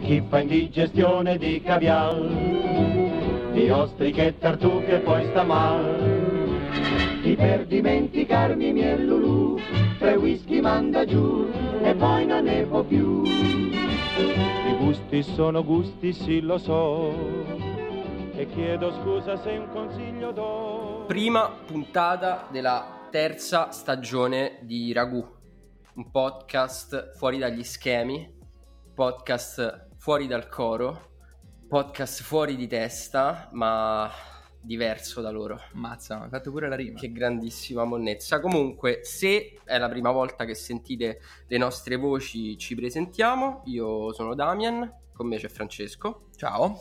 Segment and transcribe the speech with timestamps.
[0.00, 2.16] Chi fa indigestione di caviar,
[3.52, 6.68] di ostriche e tartufe poi sta mal.
[7.22, 9.58] Chi per dimenticarmi miel lulù,
[9.98, 11.48] tre whisky manda giù
[11.82, 13.22] e poi non ne può più.
[13.24, 17.12] I gusti sono gusti, sì lo so,
[18.34, 21.04] e chiedo scusa se un consiglio do.
[21.06, 25.24] Prima puntata della terza stagione di Ragù,
[25.94, 28.28] un podcast fuori dagli schemi,
[28.94, 31.10] podcast fuori dal coro,
[31.68, 34.10] podcast fuori di testa, ma
[34.58, 35.60] diverso da loro.
[35.74, 36.98] Mazza, hai fatto pure la rima.
[36.98, 38.40] Che grandissima monnezza.
[38.40, 43.60] Comunque, se è la prima volta che sentite le nostre voci, ci presentiamo.
[43.66, 46.28] Io sono Damian, con me c'è Francesco.
[46.34, 46.80] Ciao.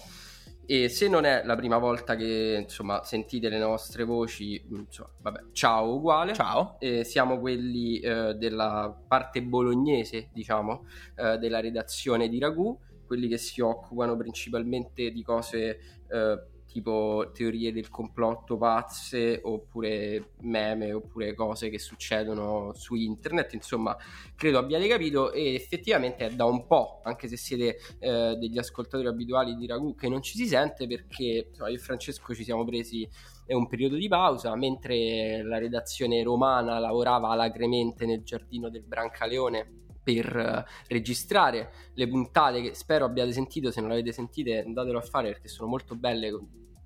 [0.66, 5.40] E se non è la prima volta che insomma sentite le nostre voci, insomma, vabbè,
[5.52, 6.34] ciao uguale.
[6.36, 6.78] Ciao.
[6.80, 13.40] Eh, siamo quelli eh, della parte bolognese, diciamo, eh, della redazione di Ragù, quelli che
[13.40, 21.70] si occupano principalmente di cose eh, tipo teorie del complotto pazze oppure meme oppure cose
[21.70, 23.98] che succedono su internet insomma
[24.36, 29.08] credo abbiate capito e effettivamente è da un po' anche se siete eh, degli ascoltatori
[29.08, 32.64] abituali di Ragù che non ci si sente perché insomma, io e Francesco ci siamo
[32.64, 33.10] presi
[33.48, 39.89] è un periodo di pausa, mentre la redazione romana lavorava alacremente nel giardino del Brancaleone
[40.14, 45.02] per uh, registrare le puntate che spero abbiate sentito, se non l'avete sentite andatelo a
[45.02, 46.30] fare perché sono molto belle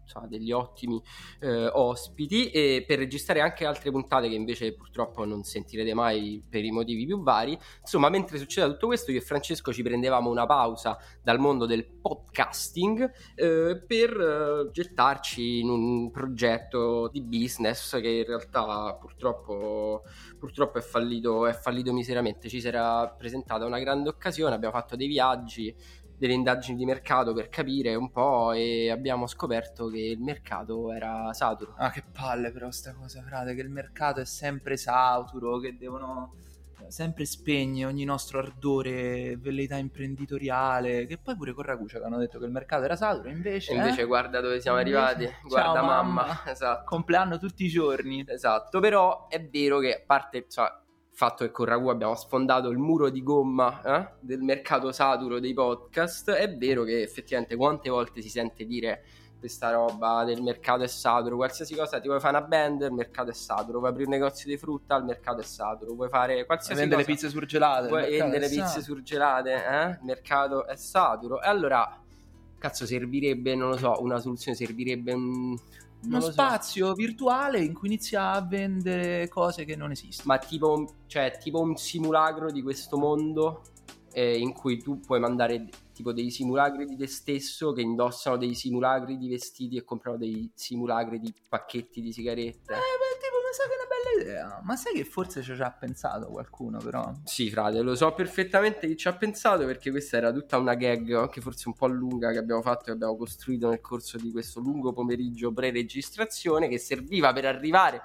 [0.03, 1.01] insomma, degli ottimi
[1.39, 6.63] eh, ospiti e per registrare anche altre puntate che invece purtroppo non sentirete mai per
[6.63, 7.57] i motivi più vari.
[7.81, 11.85] Insomma, mentre succedeva tutto questo, io e Francesco ci prendevamo una pausa dal mondo del
[11.85, 20.03] podcasting eh, per eh, gettarci in un progetto di business che in realtà purtroppo,
[20.38, 22.49] purtroppo è, fallito, è fallito miseramente.
[22.49, 25.73] Ci si era presentata una grande occasione, abbiamo fatto dei viaggi
[26.23, 31.34] delle indagini di mercato per capire un po' e abbiamo scoperto che il mercato era
[31.34, 31.73] saturo.
[31.78, 36.34] Ah, che palle però sta cosa, frate, che il mercato è sempre saturo, che devono
[36.88, 42.40] sempre spegne ogni nostro ardore, velleità imprenditoriale, che poi pure con Ragucia che hanno detto
[42.40, 43.73] che il mercato era saturo, invece...
[43.73, 44.05] E invece eh?
[44.05, 46.23] guarda dove siamo arrivati, guarda Ciao, mamma.
[46.23, 46.44] mamma.
[46.50, 46.85] esatto.
[46.85, 48.23] Compleanno tutti i giorni.
[48.25, 50.45] Esatto, però è vero che a parte...
[50.47, 50.72] Cioè,
[51.13, 55.53] fatto che con Ragù abbiamo sfondato il muro di gomma eh, del mercato saturo dei
[55.53, 59.03] podcast, è vero che effettivamente quante volte si sente dire
[59.44, 63.29] questa roba del mercato è saturo, qualsiasi cosa, ti vuoi fare una band, il mercato
[63.29, 66.79] è saturo, vuoi aprire un negozio di frutta, il mercato è saturo, vuoi fare qualsiasi
[66.79, 67.88] Vendere cosa, pizze surgelate.
[67.90, 69.90] vuoi vendere pizze surgelate, eh?
[69.90, 72.02] il mercato è saturo, e allora,
[72.57, 75.57] cazzo, servirebbe, non lo so, una soluzione, servirebbe un...
[76.06, 76.31] Uno so.
[76.31, 80.34] spazio virtuale in cui inizia a vendere cose che non esistono.
[80.34, 83.62] Ma tipo, cioè, tipo un simulacro di questo mondo
[84.14, 88.53] eh, in cui tu puoi mandare tipo dei simulacri di te stesso che indossano dei
[88.53, 92.74] simulacri di vestiti e comprano dei simulacri di pacchetti di sigarette.
[92.74, 93.12] Eh, beh,
[93.53, 94.59] sa che è una bella idea.
[94.64, 97.12] Ma sai che forse ci ha pensato qualcuno, però.
[97.24, 101.14] Sì, frate, lo so perfettamente chi ci ha pensato perché questa era tutta una gag,
[101.14, 104.59] anche forse un po' lunga, che abbiamo fatto, che abbiamo costruito nel corso di questo
[104.59, 107.97] lungo pomeriggio pre-registrazione che serviva per arrivare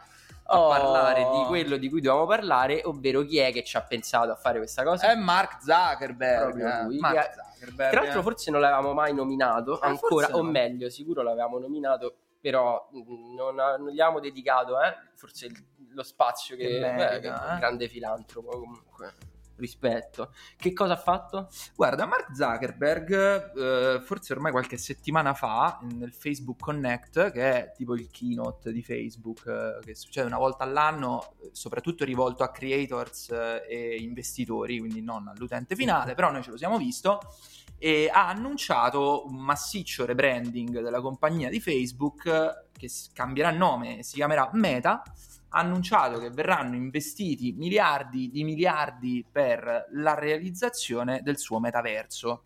[0.50, 0.68] a Oh.
[0.70, 4.34] parlare di quello di cui dovevamo parlare, ovvero chi è che ci ha pensato a
[4.34, 5.10] fare questa cosa.
[5.10, 6.58] È Mark Zuckerberg.
[6.58, 6.84] Eh.
[6.84, 7.90] lui, Mark che- Zuckerberg.
[7.90, 8.22] Tra l'altro, eh.
[8.22, 10.50] forse non l'avevamo mai nominato Ah, ancora, o no.
[10.50, 15.50] meglio, sicuro l'avevamo nominato, però mh, non, non gli abbiamo dedicato eh, forse
[15.90, 17.58] lo spazio che, Che beh, merita, che- eh.
[17.58, 19.14] grande filantropo comunque.
[19.58, 21.48] Rispetto, che cosa ha fatto?
[21.74, 27.94] Guarda, Mark Zuckerberg, eh, forse ormai qualche settimana fa, nel Facebook Connect, che è tipo
[27.94, 33.30] il keynote di Facebook, eh, che succede una volta all'anno, eh, soprattutto rivolto a creators
[33.30, 37.18] eh, e investitori, quindi non all'utente finale, però noi ce lo siamo visto,
[37.78, 44.50] e ha annunciato un massiccio rebranding della compagnia di Facebook che cambierà nome, si chiamerà
[44.52, 45.02] Meta,
[45.50, 52.42] ha annunciato che verranno investiti miliardi di miliardi per la realizzazione del suo metaverso.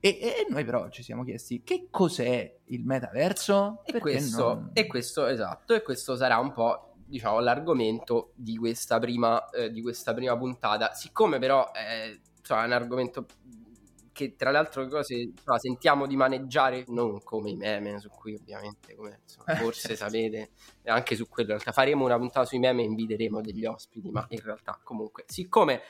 [0.00, 3.82] E, e noi però ci siamo chiesti che cos'è il metaverso?
[3.84, 9.00] E questo, non- e questo, esatto, e questo sarà un po', diciamo, l'argomento di questa
[9.00, 10.94] prima, eh, di questa prima puntata.
[10.94, 13.26] Siccome però eh, insomma, è un argomento
[14.18, 18.34] che tra le altre cose insomma, sentiamo di maneggiare non come i meme, su cui
[18.34, 20.50] ovviamente, come insomma, forse sapete,
[20.84, 24.26] anche su quello in realtà faremo una puntata sui meme e inviteremo degli ospiti, ma
[24.30, 25.82] in realtà comunque, siccome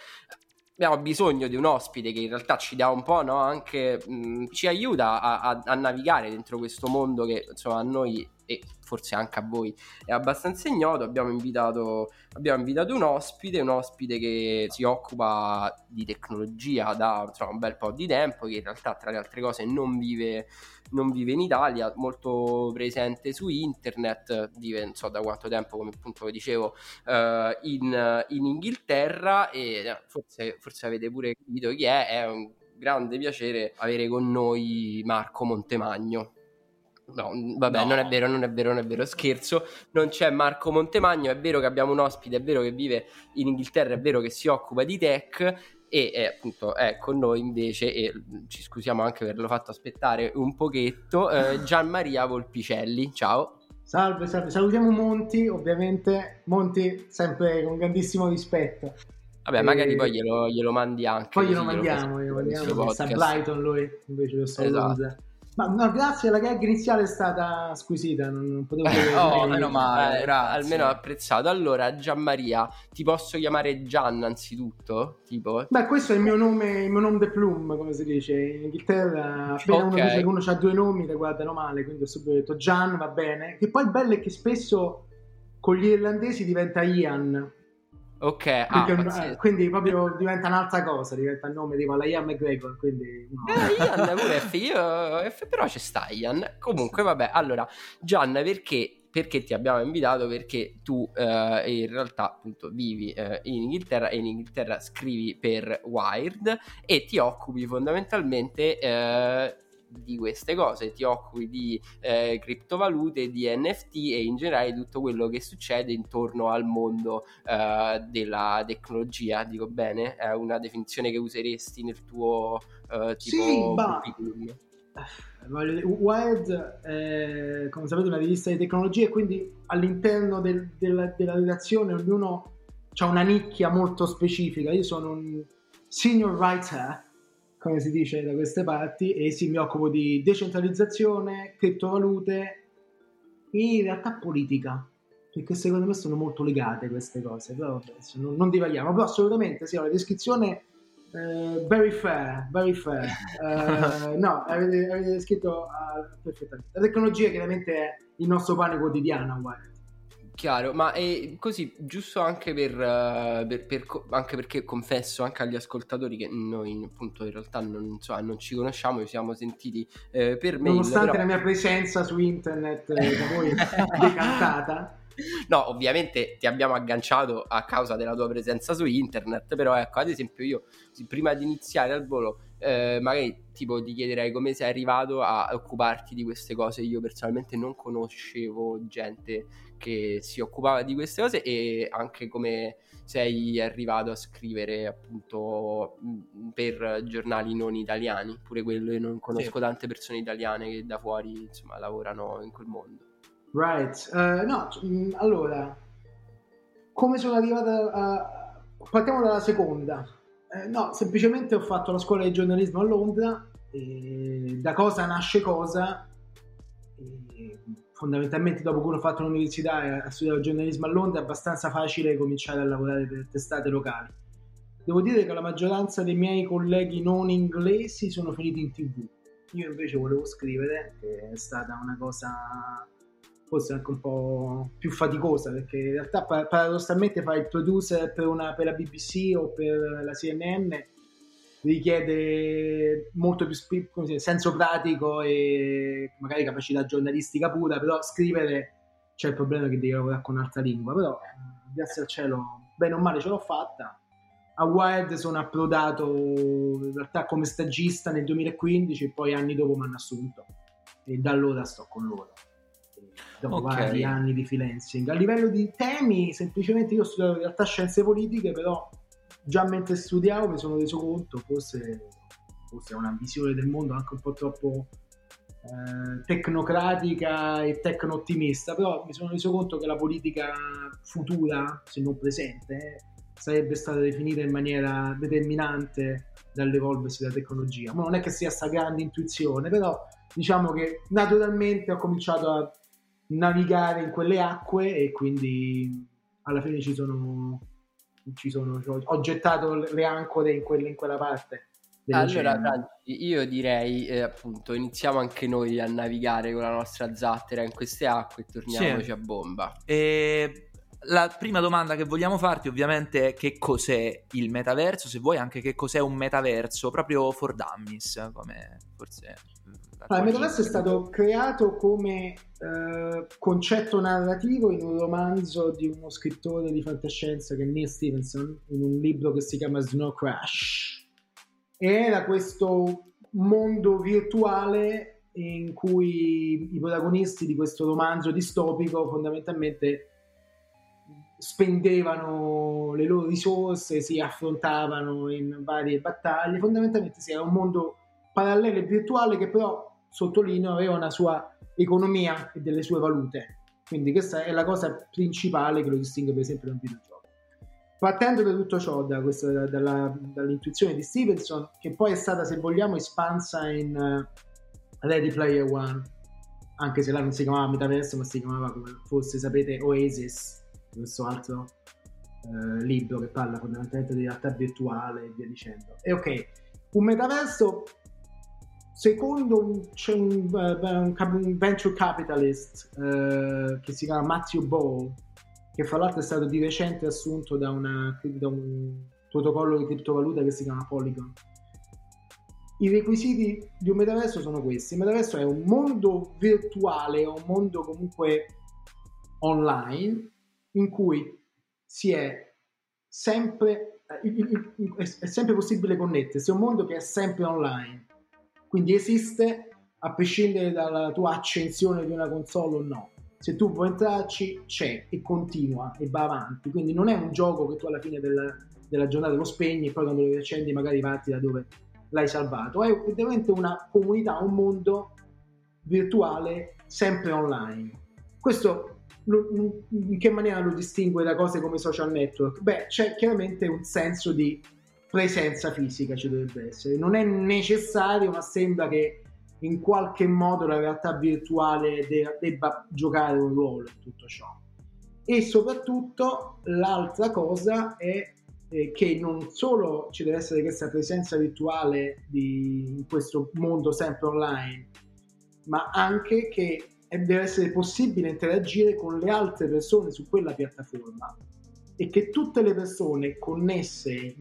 [0.75, 3.37] abbiamo bisogno di un ospite che in realtà ci dà un po', no?
[3.37, 8.29] Anche mh, ci aiuta a, a- a navigare dentro questo mondo che insomma a noi
[8.51, 13.69] e forse anche a voi è abbastanza ignoto, abbiamo invitato, abbiamo invitato un ospite, un
[13.69, 18.63] ospite che si occupa di tecnologia da insomma, un bel po' di tempo, che in
[18.63, 20.47] realtà tra le altre cose non vive,
[20.93, 25.91] non vive in Italia, molto presente su internet, vive non so da quanto tempo, come
[25.95, 26.75] appunto dicevo,
[27.05, 27.13] uh,
[27.69, 33.19] in, in, Inghilterra e eh, forse, forse avete pure capito chi è, è un grande
[33.19, 36.33] piacere avere con noi Marco Montemagno.
[37.15, 37.89] No, vabbè, no.
[37.89, 39.65] non è vero, non è vero, non è vero, scherzo.
[39.93, 43.49] Non c'è Marco Montemagno, è vero che abbiamo un ospite, è vero che vive in
[43.49, 45.55] Inghilterra, è vero che si occupa di tech
[45.89, 48.13] e è, appunto è con noi invece, e
[48.47, 53.13] ci scusiamo anche per averlo fatto aspettare un pochetto, eh, Gian Maria Volpicelli.
[53.13, 53.61] Ciao.
[53.83, 54.51] Salve, salve.
[54.51, 56.43] Salutiamo Monti, ovviamente.
[56.45, 58.93] Monti sempre con grandissimo rispetto.
[59.45, 61.31] Vabbè, magari poi glielo, glielo, mandi anche.
[61.33, 62.91] Poi glielo mandiamo, glielo mandiamo.
[62.91, 65.17] Sta Brighton lui, invece lo sto esatto.
[65.59, 69.13] Ma no, grazie, la gag iniziale è stata squisita, non, non potevo dire.
[69.17, 71.49] oh, meno male, eh, almeno ho apprezzato.
[71.49, 75.19] Allora, Gianmaria, ti posso chiamare Gian anzitutto?
[75.27, 75.67] Tipo?
[75.69, 78.41] Beh, questo è il mio nome, il mio nome de plume, come si dice.
[78.41, 79.89] In Inghilterra, appena okay.
[79.89, 82.97] uno dice che uno ha due nomi, le guardano male, quindi ho subito detto Gian,
[82.97, 83.57] va bene.
[83.59, 85.07] Che poi il bello è che spesso
[85.59, 87.53] con gli irlandesi diventa Ian,
[88.21, 92.77] Ok, ah, quindi, quindi, proprio diventa un'altra cosa, diventa il nome tipo la Ian McGregor,
[92.77, 93.29] quindi...
[93.31, 93.45] No.
[93.55, 96.57] Eh, Ian pure F, io, F, però ci sta Ian.
[96.59, 97.67] Comunque vabbè, allora,
[98.01, 100.27] Gian, perché, perché ti abbiamo invitato?
[100.27, 105.81] Perché tu eh, in realtà appunto vivi eh, in Inghilterra e in Inghilterra scrivi per
[105.85, 109.57] Wired e ti occupi fondamentalmente eh,
[109.89, 115.29] di queste cose, ti occupi di eh, criptovalute, di NFT e in generale tutto quello
[115.29, 120.17] che succede intorno al mondo eh, della tecnologia, dico bene?
[120.17, 124.57] È una definizione che useresti nel tuo eh, tipo sì, curriculum?
[125.49, 131.95] Wired è, come sapete, una rivista di tecnologia e quindi all'interno del, della, della redazione
[131.95, 132.53] ognuno
[132.97, 134.73] ha una nicchia molto specifica.
[134.73, 135.43] Io sono un
[135.87, 137.07] senior writer
[137.59, 142.63] come si dice da queste parti, e sì, mi occupo di decentralizzazione, criptovalute
[143.51, 144.87] e in realtà politica,
[145.33, 149.67] perché secondo me sono molto legate queste cose, però vabbè, non, non divaghiamo, però assolutamente
[149.67, 150.63] sì, la descrizione
[151.11, 153.09] uh, very fair, very fair,
[153.41, 156.71] uh, no, avete, avete scritto uh, perfettamente.
[156.73, 159.78] La tecnologia chiaramente è il nostro pane quotidiano, guarda.
[160.39, 165.57] Chiaro, ma è così giusto anche per, uh, per, per, anche perché confesso anche agli
[165.57, 170.37] ascoltatori che noi appunto in realtà non, so, non ci conosciamo, ci siamo sentiti eh,
[170.37, 170.69] per me.
[170.69, 171.23] Nonostante però...
[171.23, 173.49] la mia presenza su internet eh, da voi
[173.99, 175.01] decantata.
[175.49, 180.09] No, ovviamente ti abbiamo agganciato a causa della tua presenza su internet, però ecco, ad
[180.09, 180.63] esempio io
[181.09, 186.15] prima di iniziare al volo eh, magari tipo ti chiederei come sei arrivato a occuparti
[186.15, 186.83] di queste cose.
[186.83, 189.47] Io personalmente non conoscevo gente
[189.79, 195.97] che si occupava di queste cose e anche come sei arrivato a scrivere appunto
[196.53, 198.39] per giornali non italiani.
[198.43, 199.61] Pure quello io non conosco sì.
[199.61, 203.03] tante persone italiane che da fuori insomma lavorano in quel mondo.
[203.53, 204.69] Right, uh, no,
[205.17, 205.75] allora,
[206.93, 208.61] come sono arrivato a...
[208.91, 210.07] Partiamo dalla seconda.
[210.51, 216.08] Eh, no, semplicemente ho fatto la scuola di giornalismo a Londra, da cosa nasce cosa,
[216.08, 216.08] e
[217.99, 222.17] fondamentalmente dopo che ha fatto l'università e ha studiato giornalismo a Londra è abbastanza facile
[222.17, 224.09] cominciare a lavorare per testate locali.
[224.85, 229.05] Devo dire che la maggioranza dei miei colleghi non inglesi sono finiti in tv.
[229.53, 232.87] Io invece volevo scrivere, che è stata una cosa
[233.49, 238.55] forse anche un po' più faticosa perché in realtà paradossalmente fare il producer per, una,
[238.55, 240.71] per la BBC o per la CNN
[241.63, 248.73] richiede molto più dire, senso pratico e magari capacità giornalistica pura, però scrivere
[249.15, 251.19] c'è il problema che devi lavorare con un'altra lingua, però
[251.75, 253.99] grazie al cielo bene o male ce l'ho fatta.
[254.55, 259.85] A Wired sono approdato in realtà come stagista nel 2015 e poi anni dopo mi
[259.85, 260.47] hanno assunto
[261.05, 262.33] e da allora sto con loro
[263.41, 263.77] dopo okay.
[263.77, 265.09] vari anni di freelancing.
[265.09, 268.89] A livello di temi, semplicemente io ho studiato in realtà scienze politiche, però
[269.49, 272.09] già mentre studiavo mi sono reso conto, forse,
[272.67, 274.89] forse è una visione del mondo anche un po' troppo
[275.63, 280.53] eh, tecnocratica e tecno-ottimista, però mi sono reso conto che la politica
[281.03, 282.99] futura, se non presente,
[283.33, 287.95] sarebbe stata definita in maniera determinante dall'evolversi della tecnologia.
[287.95, 289.99] Ma non è che sia questa grande intuizione, però
[290.35, 292.71] diciamo che naturalmente ho cominciato a
[293.29, 296.07] navigare in quelle acque e quindi
[296.43, 297.61] alla fine ci sono,
[298.35, 301.69] ci sono ho gettato le ancore in, quelle, in quella parte
[302.11, 307.63] Allora, Franci, io direi eh, appunto iniziamo anche noi a navigare con la nostra zattera
[307.63, 309.11] in queste acque e torniamoci sì.
[309.11, 309.77] a bomba.
[309.85, 310.71] E
[311.03, 315.61] la prima domanda che vogliamo farti ovviamente è che cos'è il metaverso, se vuoi anche
[315.61, 319.37] che cos'è un metaverso, proprio for dummies, come forse...
[320.11, 326.09] Allora, il metaverso è stato creato come eh, concetto narrativo in un romanzo di uno
[326.09, 331.07] scrittore di fantascienza che è Neil Stevenson, in un libro che si chiama Snow Crash.
[331.77, 340.09] E era questo mondo virtuale in cui i protagonisti di questo romanzo distopico fondamentalmente
[341.37, 347.97] spendevano le loro risorse, si affrontavano in varie battaglie, fondamentalmente sì, era un mondo
[348.33, 353.59] parallelo e virtuale che però, sottolineo, aveva una sua economia e delle sue valute.
[353.87, 357.17] Quindi questa è la cosa principale che lo distingue per esempio da un videogioco.
[357.99, 362.59] Partendo da tutto ciò, da questa, dalla, dall'intuizione di Stevenson, che poi è stata, se
[362.59, 364.25] vogliamo, espansa in uh,
[365.01, 366.03] Ready Player One,
[366.77, 370.63] anche se là non si chiamava Metaverso, ma si chiamava, come forse sapete, Oasis,
[370.93, 371.67] questo altro
[372.43, 375.97] uh, libro che parla fondamentalmente di realtà virtuale e via dicendo.
[376.03, 376.49] E ok,
[376.93, 377.83] un metaverso
[378.99, 385.15] secondo c'è un, uh, un, un, venture capitalist uh, che si chiama Matthew Ball
[385.73, 388.97] che fra l'altro è stato di recente assunto da, una, da un
[389.31, 391.33] protocollo di criptovaluta che si chiama Polygon.
[392.81, 394.95] I requisiti di un metaverso sono questi.
[394.95, 398.47] Il metaverso è un mondo virtuale un mondo comunque
[399.41, 400.29] online
[400.73, 401.39] in cui
[401.87, 402.53] si è
[403.07, 406.51] sempre eh, è sempre possibile connettersi.
[406.51, 408.07] È un mondo che è sempre online
[408.69, 413.11] quindi esiste a prescindere dalla tua accensione di una console o no.
[413.39, 416.71] Se tu vuoi entrarci, c'è e continua e va avanti.
[416.71, 418.55] Quindi non è un gioco che tu alla fine della,
[418.89, 421.67] della giornata lo spegni e poi quando lo riaccendi magari parti da dove
[422.11, 422.83] l'hai salvato.
[422.83, 425.15] È ovviamente una comunità, un mondo
[425.83, 427.91] virtuale sempre online.
[428.41, 428.97] Questo
[429.27, 432.61] in che maniera lo distingue da cose come social network?
[432.63, 434.61] Beh, c'è chiaramente un senso di
[435.11, 436.97] presenza fisica ci dovrebbe essere.
[436.97, 439.23] Non è necessario, ma sembra che
[439.61, 444.47] in qualche modo la realtà virtuale de- debba giocare un ruolo in tutto ciò.
[445.25, 448.33] E soprattutto l'altra cosa è
[448.71, 454.29] eh, che non solo ci deve essere questa presenza virtuale di, in questo mondo sempre
[454.29, 454.89] online,
[455.67, 461.37] ma anche che deve essere possibile interagire con le altre persone su quella piattaforma
[461.97, 464.35] e che tutte le persone connesse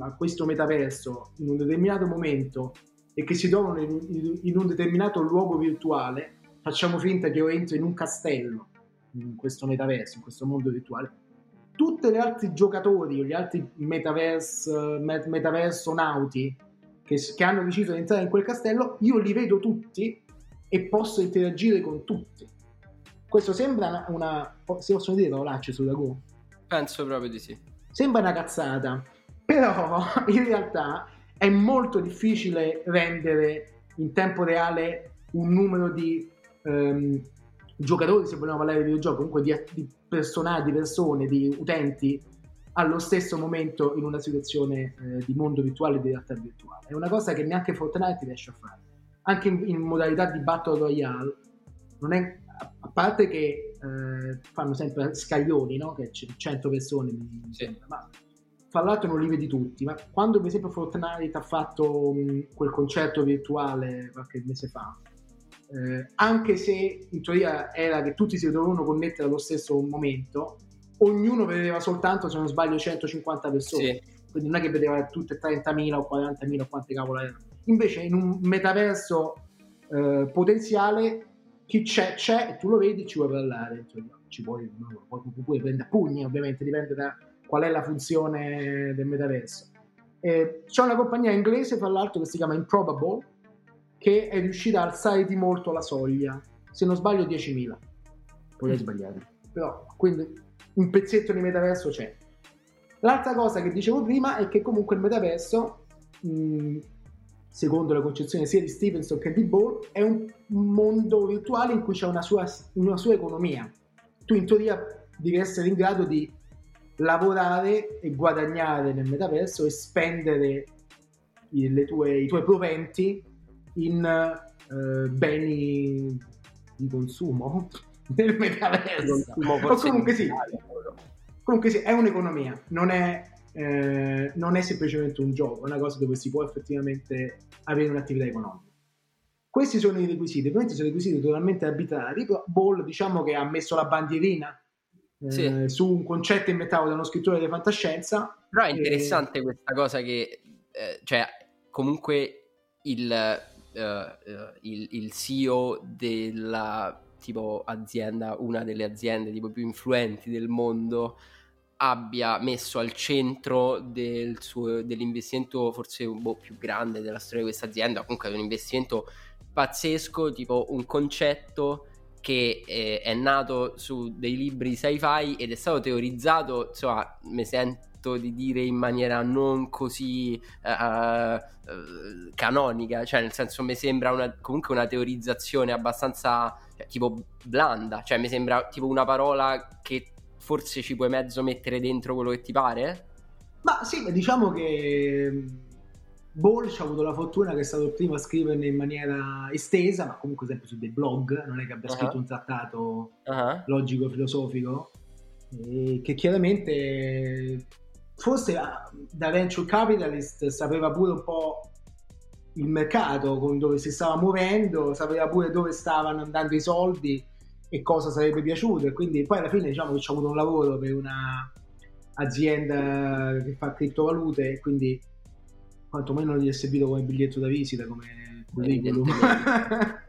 [0.00, 2.72] a questo metaverso in un determinato momento
[3.14, 7.76] e che si trovano in, in un determinato luogo virtuale, facciamo finta che io entro
[7.76, 8.68] in un castello
[9.12, 11.12] in questo metaverso, in questo mondo virtuale,
[11.76, 16.54] tutti gli altri giocatori o gli altri metaverse, met, metaverso nauti
[17.02, 20.22] che, che, hanno deciso di entrare in quel castello, io li vedo tutti
[20.68, 22.46] e posso interagire con tutti.
[23.28, 24.56] Questo sembra una...
[24.78, 26.20] si possono dire parolacce su Dago?
[26.66, 27.56] Penso proprio di sì.
[27.90, 29.04] Sembra una cazzata,
[29.46, 36.28] però in realtà è molto difficile rendere in tempo reale un numero di
[36.62, 37.22] um,
[37.76, 42.20] giocatori, se vogliamo parlare di videogioco, comunque di, di personaggi, di persone, di utenti
[42.72, 46.86] allo stesso momento in una situazione eh, di mondo virtuale e di realtà virtuale.
[46.88, 48.80] È una cosa che neanche Fortnite riesce a fare.
[49.22, 51.36] Anche in, in modalità di Battle Royale,
[52.00, 55.94] non è, a parte che eh, fanno sempre scaglioni, no?
[55.94, 57.74] che c'è 100 persone, mi sì.
[57.88, 58.08] ma
[58.76, 62.70] fra l'altro non li vedi tutti, ma quando per esempio Fortnite ha fatto mh, quel
[62.70, 64.98] concerto virtuale qualche mese fa,
[65.68, 70.58] eh, anche se in teoria era che tutti si dovevano connettere allo stesso momento,
[70.98, 73.84] ognuno vedeva soltanto, se non sbaglio, 150 persone.
[73.84, 74.14] Sì.
[74.30, 77.38] Quindi non è che vedeva tutte 30.000 o 40.000 o quante cavolo erano.
[77.64, 79.34] Invece in un metaverso
[79.90, 81.26] eh, potenziale
[81.64, 83.86] chi c'è c'è e tu lo vedi ci vuoi parlare.
[84.28, 84.68] Ci puoi,
[85.08, 89.66] puoi, puoi prendere a pugni ovviamente, dipende da qual è la funzione del metaverso.
[90.20, 93.24] Eh, c'è una compagnia inglese, fra l'altro, che si chiama Improbable,
[93.98, 97.76] che è riuscita a alzare di molto la soglia, se non sbaglio 10.000,
[98.56, 98.74] poi mm.
[98.74, 100.30] sbagliare, però quindi
[100.74, 102.14] un pezzetto di metaverso c'è.
[103.00, 105.86] L'altra cosa che dicevo prima è che comunque il metaverso,
[106.20, 106.78] mh,
[107.48, 111.94] secondo la concezione sia di Stevenson che di Ball, è un mondo virtuale in cui
[111.94, 113.70] c'è una sua, una sua economia.
[114.24, 114.78] Tu in teoria
[115.16, 116.30] devi essere in grado di
[116.96, 120.64] lavorare e guadagnare nel metaverso e spendere
[121.50, 123.22] i, tue, i tuoi proventi
[123.74, 126.18] in eh, beni
[126.76, 127.68] di consumo
[128.14, 129.32] nel metaverso.
[129.34, 130.28] o comunque sì,
[131.42, 135.98] comunque sì, è un'economia, non è eh, non è semplicemente un gioco, è una cosa
[135.98, 138.70] dove si può effettivamente avere un'attività economica.
[139.48, 143.74] Questi sono i requisiti, ovviamente sono requisiti totalmente arbitrari, però Ball diciamo che ha messo
[143.74, 144.62] la bandierina
[145.24, 145.64] eh, sì.
[145.68, 148.36] su un concetto inventato da uno scrittore di fantascienza.
[148.48, 149.42] Però è interessante e...
[149.42, 151.26] questa cosa che, eh, cioè,
[151.70, 152.42] comunque
[152.82, 153.10] il,
[153.72, 160.48] uh, uh, il, il CEO della tipo azienda, una delle aziende tipo più influenti del
[160.48, 161.18] mondo,
[161.78, 167.50] abbia messo al centro del suo, dell'investimento forse un po' più grande della storia di
[167.50, 169.10] questa azienda, comunque un investimento
[169.52, 171.86] pazzesco, tipo un concetto
[172.26, 178.16] che eh, è nato su dei libri sci-fi ed è stato teorizzato, insomma, mi sento
[178.16, 180.32] di dire in maniera non così
[180.64, 180.68] uh,
[181.34, 188.02] uh, canonica, cioè nel senso mi sembra una, comunque una teorizzazione abbastanza cioè, tipo blanda,
[188.02, 192.40] cioè mi sembra tipo una parola che forse ci puoi mezzo mettere dentro quello che
[192.40, 193.06] ti pare?
[193.62, 195.44] Ma sì, diciamo che
[196.38, 199.48] Ball ci ha avuto la fortuna che è stato il primo a scriverne in maniera
[199.50, 201.96] estesa, ma comunque sempre su dei blog, non è che abbia uh-huh.
[201.96, 203.62] scritto un trattato uh-huh.
[203.64, 204.90] logico-filosofico,
[206.02, 207.64] che chiaramente
[208.16, 211.70] forse ah, da venture capitalist sapeva pure un po'
[212.54, 217.24] il mercato con dove si stava muovendo, sapeva pure dove stavano andando i soldi
[217.70, 220.36] e cosa sarebbe piaciuto e quindi poi alla fine diciamo che ci ha avuto un
[220.36, 221.50] lavoro per una
[222.14, 225.00] azienda che fa criptovalute e quindi
[225.96, 229.10] quantomeno gli è servito come biglietto da visita come curriculum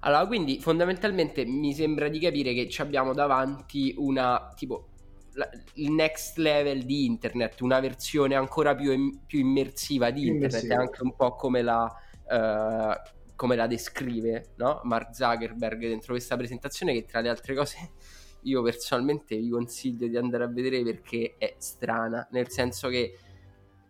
[0.00, 4.88] allora quindi fondamentalmente mi sembra di capire che ci abbiamo davanti una tipo
[5.32, 10.80] la, il next level di internet una versione ancora più, più immersiva di internet immersiva.
[10.80, 11.92] anche un po' come la
[12.28, 14.80] uh, come la descrive no?
[14.84, 17.92] Mark Zuckerberg dentro questa presentazione che tra le altre cose
[18.42, 23.16] io personalmente vi consiglio di andare a vedere perché è strana, nel senso che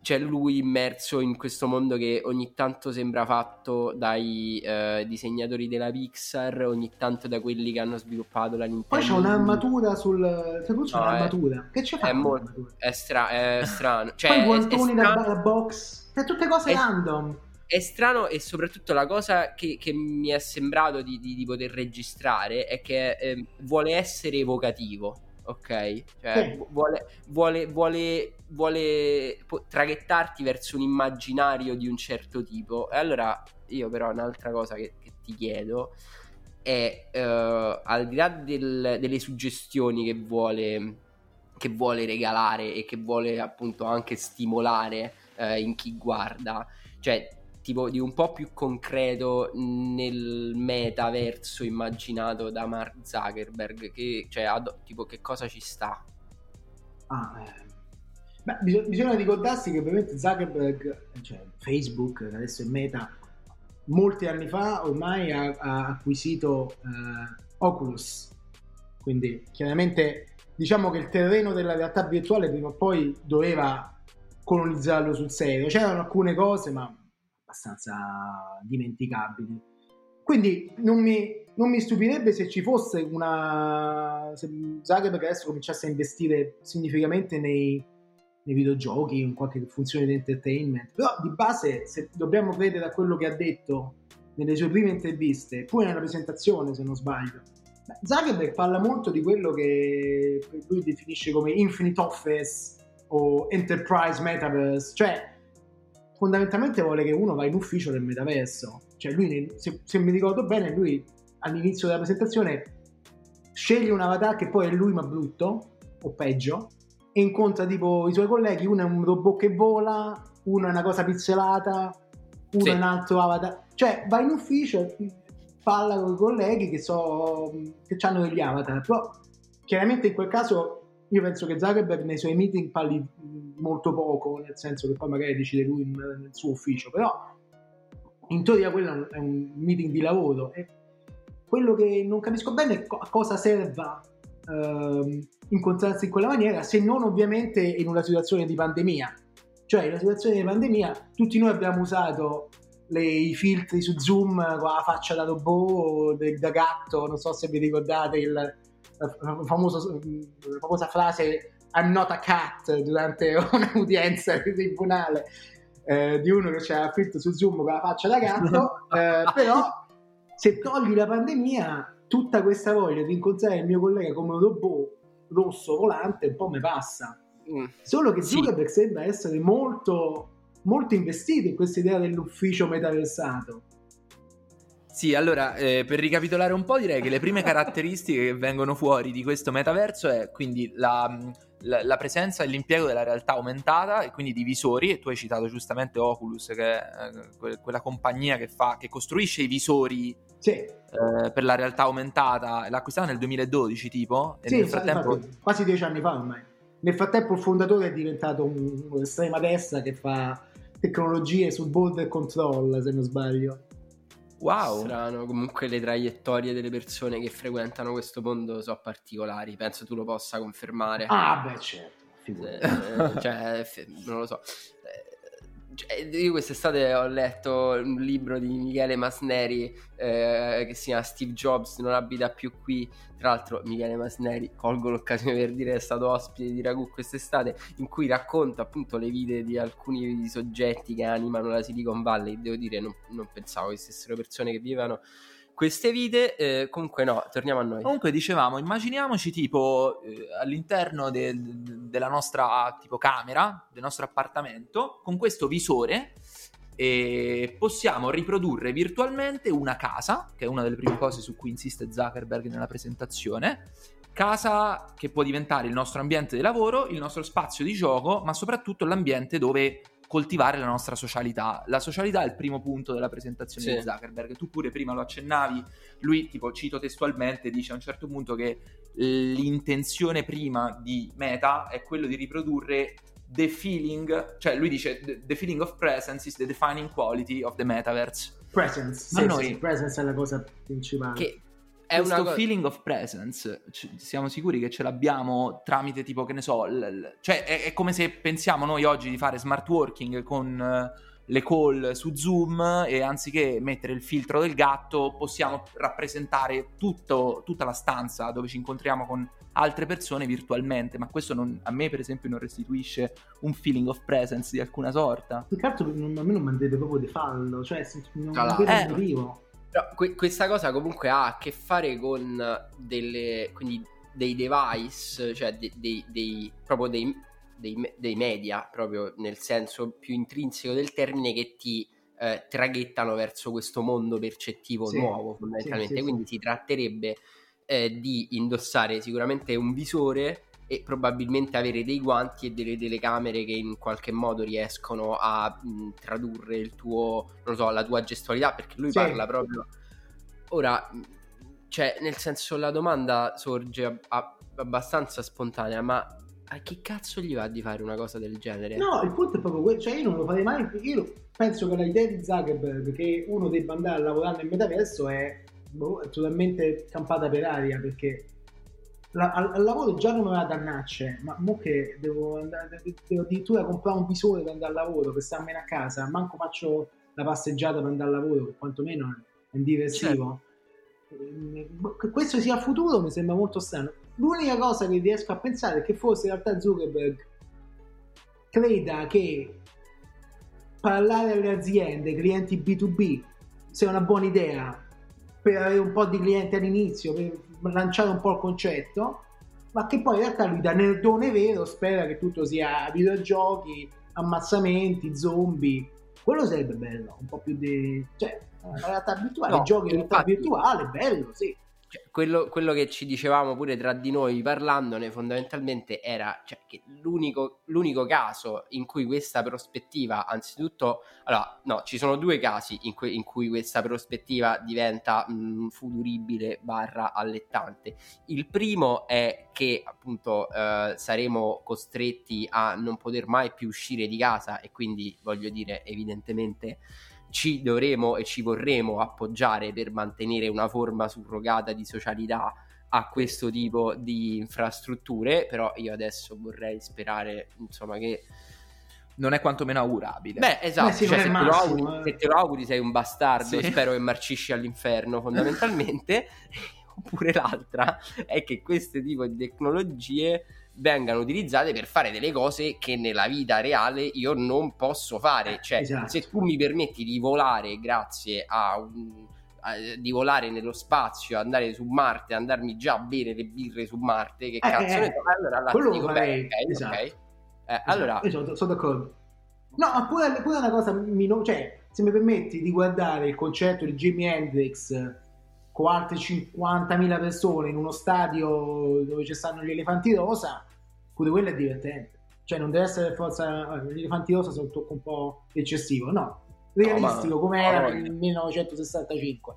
[0.00, 5.90] c'è lui immerso in questo mondo che ogni tanto sembra fatto dai eh, disegnatori della
[5.90, 8.86] Pixar, ogni tanto da quelli che hanno sviluppato la Nintendo.
[8.88, 10.62] Poi c'è un'armatura sul...
[10.64, 11.68] Se c'è no, un'armatura.
[11.68, 11.70] È...
[11.72, 12.08] Che c'è fa?
[12.08, 12.70] È, molto...
[12.76, 13.28] è, stra...
[13.28, 14.12] è strano.
[14.14, 16.10] Cioè, Poi guantoni da box.
[16.14, 17.36] Cioè, tutte cose random
[17.68, 21.70] è strano e soprattutto la cosa che, che mi è sembrato di, di, di, poter
[21.70, 26.02] registrare è che eh, vuole essere evocativo, ok?
[26.18, 26.64] Cioè sì.
[26.70, 32.90] vuole, vuole, vuole, vuole traghettarti verso un immaginario di un certo tipo.
[32.90, 35.94] E allora io però un'altra cosa che, che ti chiedo
[36.62, 40.96] è, uh, al di là del, delle suggestioni che vuole,
[41.56, 46.66] che vuole regalare e che vuole appunto anche stimolare uh, in chi guarda,
[47.00, 47.28] cioè
[47.62, 54.82] tipo di un po' più concreto nel metaverso immaginato da Mark Zuckerberg che, cioè, ad,
[54.84, 56.02] tipo che cosa ci sta
[57.08, 57.67] ah, eh.
[58.48, 63.14] Beh, bisog- bisogna ricordarsi che ovviamente Zuckerberg cioè Facebook adesso è Meta
[63.88, 68.34] molti anni fa ormai ha, ha acquisito eh, Oculus
[69.02, 73.94] quindi chiaramente diciamo che il terreno della realtà virtuale prima o poi doveva
[74.44, 76.90] colonizzarlo sul serio c'erano alcune cose ma
[77.48, 79.60] abbastanza dimenticabili.
[80.22, 84.30] Quindi non mi, non mi, stupirebbe se ci fosse una.
[84.34, 84.48] se
[84.82, 87.82] Zuckerberg adesso cominciasse a investire significativamente nei,
[88.44, 90.92] nei videogiochi, in qualche funzione di entertainment.
[90.94, 93.94] Però di base, se dobbiamo credere a quello che ha detto
[94.34, 97.42] nelle sue prime interviste, poi nella presentazione, se non sbaglio.
[98.02, 102.76] Zuckerberg parla molto di quello che lui definisce come Infinite Office
[103.08, 105.36] o Enterprise Metaverse, cioè
[106.18, 108.80] fondamentalmente vuole che uno va in ufficio del metaverso.
[108.96, 111.02] Cioè lui, se, se mi ricordo bene, lui
[111.40, 112.64] all'inizio della presentazione
[113.52, 115.70] sceglie un avatar che poi è lui ma brutto,
[116.02, 116.70] o peggio,
[117.18, 120.82] e incontra tipo i suoi colleghi, uno è un robot che vola, uno è una
[120.82, 121.92] cosa pixelata,
[122.52, 122.70] uno sì.
[122.70, 123.64] è un altro avatar.
[123.74, 124.94] Cioè va in ufficio,
[125.64, 127.52] parla con i colleghi che, so,
[127.84, 129.10] che hanno degli avatar, però
[129.64, 133.04] chiaramente in quel caso io penso che Zuckerberg nei suoi meeting parli
[133.56, 137.34] molto poco, nel senso che poi magari decide lui nel suo ufficio, però
[138.28, 140.68] in teoria quello è un meeting di lavoro e
[141.48, 144.00] quello che non capisco bene è a cosa serva
[144.46, 149.14] ehm, incontrarsi in quella maniera, se non ovviamente in una situazione di pandemia.
[149.66, 152.48] Cioè, in una situazione di pandemia, tutti noi abbiamo usato
[152.88, 157.48] le, i filtri su Zoom con la faccia da robot, da gatto, non so se
[157.48, 158.56] vi ricordate il,
[159.44, 163.34] famoso, la famosa frase I'm not a cat durante
[163.74, 165.26] un'udienza di tribunale
[165.84, 169.62] eh, di uno che c'era affitto su Zoom con la faccia da gatto, eh, però
[170.36, 174.97] se togli la pandemia tutta questa voglia di incontrare il mio collega come un robot
[175.30, 177.18] rosso volante un po' mi passa.
[177.50, 177.64] Mm.
[177.82, 178.36] Solo che Sì.
[178.36, 180.30] Zuckerberg sembra essere molto,
[180.62, 183.62] molto investito in questa idea dell'ufficio metaversato.
[184.98, 189.12] Sì, allora, eh, per ricapitolare un po', direi che le prime caratteristiche che vengono fuori
[189.12, 191.16] di questo metaverso è quindi la,
[191.60, 195.14] la- la presenza e l'impiego della realtà aumentata e quindi di visori, e tu hai
[195.14, 200.16] citato giustamente Oculus, che è eh, que- quella compagnia che, fa, che costruisce i visori
[200.38, 204.88] Sì, eh, per la realtà aumentata, l'ha acquistata nel 2012 tipo, e sì, nel infatti,
[204.88, 205.28] frattempo...
[205.42, 206.42] quasi dieci anni fa ormai.
[206.80, 210.40] Nel frattempo il fondatore è diventato un- un'estrema destra che fa
[210.80, 213.58] tecnologie sul border control, se non sbaglio.
[214.38, 214.84] Wow!
[214.84, 220.04] Strano, comunque le traiettorie delle persone che frequentano questo mondo sono particolari, penso tu lo
[220.04, 221.06] possa confermare.
[221.08, 221.96] Ah, beh, certo.
[222.24, 223.66] Eh, cioè,
[224.04, 224.40] non lo so.
[224.40, 225.07] Eh,
[226.12, 231.78] io quest'estate ho letto un libro di Michele Masneri eh, che si chiama Steve Jobs
[231.78, 232.88] non abita più qui.
[233.16, 237.88] Tra l'altro, Michele Masneri, colgo l'occasione per dire, è stato ospite di Ragù quest'estate, in
[237.88, 242.40] cui racconta appunto le vite di alcuni soggetti che animano la Silicon Valley.
[242.40, 245.00] Devo dire, non, non pensavo che stessero persone che vivevano
[245.58, 246.36] queste vite.
[246.36, 247.82] Eh, comunque, no, torniamo a noi.
[247.82, 251.40] Comunque dicevamo, immaginiamoci tipo eh, all'interno del-
[251.90, 256.12] della nostra tipo camera, del nostro appartamento, con questo visore
[256.76, 261.90] e possiamo riprodurre virtualmente una casa, che è una delle prime cose su cui insiste
[261.90, 263.72] Zuckerberg nella presentazione.
[264.12, 268.32] Casa che può diventare il nostro ambiente di lavoro, il nostro spazio di gioco, ma
[268.32, 271.62] soprattutto l'ambiente dove coltivare la nostra socialità.
[271.66, 273.74] La socialità è il primo punto della presentazione Sì.
[273.76, 274.34] di Zuckerberg.
[274.36, 275.62] Tu pure prima lo accennavi,
[276.00, 278.58] lui, tipo, cito testualmente, dice a un certo punto che
[278.94, 282.94] l'intenzione prima di Meta è quello di riprodurre
[283.30, 287.64] the feeling, cioè lui dice the, feeling of presence is the defining quality of the
[287.64, 288.32] metaverse.
[288.50, 291.12] Presence, Ma sì, noi- sì, sì, presence è la cosa principale.
[291.12, 291.40] Che
[291.88, 292.34] è Questo cosa.
[292.34, 296.78] feeling of presence, ci- siamo sicuri che ce l'abbiamo tramite tipo, che ne so, l-
[296.78, 301.06] l- cioè è, è come se pensiamo noi oggi di fare smart working con eh,
[301.24, 307.64] le call su Zoom e anziché mettere il filtro del gatto possiamo rappresentare tutto- tutta
[307.64, 312.00] la stanza dove ci incontriamo con altre persone virtualmente, ma questo non- a me per
[312.00, 315.44] esempio non restituisce un feeling of presence di alcuna sorta.
[315.48, 318.32] Più che altro non- a me non mandate proprio di fallo, cioè se- non non
[318.56, 318.96] vedo l'altro.
[318.96, 319.36] il
[319.70, 322.40] Però que- questa cosa comunque ha a che fare con
[322.76, 327.14] delle, quindi dei device, cioè de- dei, dei- proprio dei,
[327.54, 331.88] dei dei media, proprio nel senso più intrinseco del termine, che ti
[332.20, 336.00] eh, traghettano verso questo mondo percettivo Sì, nuovo, fondamentalmente.
[336.00, 337.16] sì, sì, quindi si tratterebbe
[337.66, 343.52] eh, di indossare sicuramente un visore e probabilmente avere dei guanti e delle telecamere che
[343.52, 348.74] in qualche modo riescono a mh, tradurre il tuo, non so, la tua gestualità, perché
[348.76, 348.98] lui Sì.
[348.98, 349.66] parla proprio
[350.50, 350.90] ora
[351.68, 356.06] cioè nel senso la domanda sorge ab- ab- abbastanza spontanea, ma
[356.50, 358.76] a chi cazzo gli va di fare una cosa del genere?
[358.76, 361.76] No, il punto è proprio quello, cioè io non lo farei mai, io penso che
[361.76, 366.86] l'idea di Zuckerberg che uno debba andare a lavorare nel metaverso è, boh, è totalmente
[366.90, 368.24] campata per aria perché
[369.18, 373.64] la- al, al lavoro già non la dannacce, ma mo che devo, andare, devo addirittura
[373.64, 377.78] comprare un visore per andare al lavoro, per starmene a casa, manco faccio la passeggiata
[377.78, 379.16] per andare al lavoro, che quantomeno
[379.50, 380.40] è un diversivo.
[381.10, 383.90] Ehm, Che questo sia futuro mi sembra molto strano.
[384.14, 387.26] L'unica cosa che riesco a pensare è che forse in realtà Zuckerberg
[388.50, 389.60] creda che
[390.80, 393.22] parlare alle aziende, clienti B2B,
[393.70, 394.86] sia una buona idea
[395.42, 399.20] per avere un po' di clienti all'inizio, per lanciare un po' il concetto,
[399.72, 405.16] ma che poi in realtà lui da nerdone vero spera che tutto sia videogiochi, ammazzamenti,
[405.16, 405.88] zombie.
[406.22, 408.04] Quello sarebbe bello, un po' più di...
[408.16, 411.56] cioè, la realtà virtuale, No, giochi in realtà infatti- virtuale, bello, sì.
[411.90, 416.82] Cioè, quello, quello che ci dicevamo pure tra di noi parlandone fondamentalmente era cioè, che
[417.00, 422.92] l'unico, l'unico caso in cui questa prospettiva, anzitutto, allora no, ci sono due casi in,
[422.92, 427.96] cui- in cui questa prospettiva diventa mh, futuribile barra allettante.
[428.26, 434.18] Il primo è che appunto eh, saremo costretti a non poter mai più uscire di
[434.18, 436.80] casa e quindi voglio dire evidentemente
[437.30, 442.52] ci dovremo e ci vorremo appoggiare per mantenere una forma surrogata di socialità
[442.90, 448.24] a questo tipo di infrastrutture, però io adesso vorrei sperare, insomma, che...
[449.16, 450.38] Non è quantomeno augurabile.
[450.38, 452.02] Beh, esatto, Beh, sì, cioè, se, te auguri, eh.
[452.04, 453.64] se te lo auguri sei un bastardo, Sì.
[453.64, 456.28] spero che marcisci all'inferno, fondamentalmente.
[457.04, 460.44] Oppure l'altra è che questo tipo di tecnologie
[460.78, 465.58] vengano utilizzate per fare delle cose che nella vita reale io non posso fare.
[465.60, 466.08] Cioè, Esatto.
[466.08, 469.26] se tu mi permetti di volare grazie a un
[469.98, 474.50] di volare nello spazio, andare su Marte, andarmi già a bere le birre su Marte,
[474.50, 476.94] che cazzo eh, ne so, allora là ti dico, beh, ok, esatto.
[476.94, 477.14] ok.
[477.66, 478.20] Eh, allora...
[478.22, 479.14] Io sono, sono d'accordo.
[479.76, 483.84] No, ma pure, pure una cosa minore, cioè, se mi permetti di guardare il concerto
[483.84, 484.92] di Jimi Hendrix
[485.78, 490.64] con altre 50.000 persone in uno stadio dove ci stanno gli elefanti rosa,
[491.14, 492.18] pure quello è divertente.
[492.42, 493.76] Cioè, non deve essere forza.
[493.84, 496.40] Gli elefanti rosa sono un tocco un po' eccessivo, no.
[496.72, 499.54] Realistico No, ma- come era nel 1965.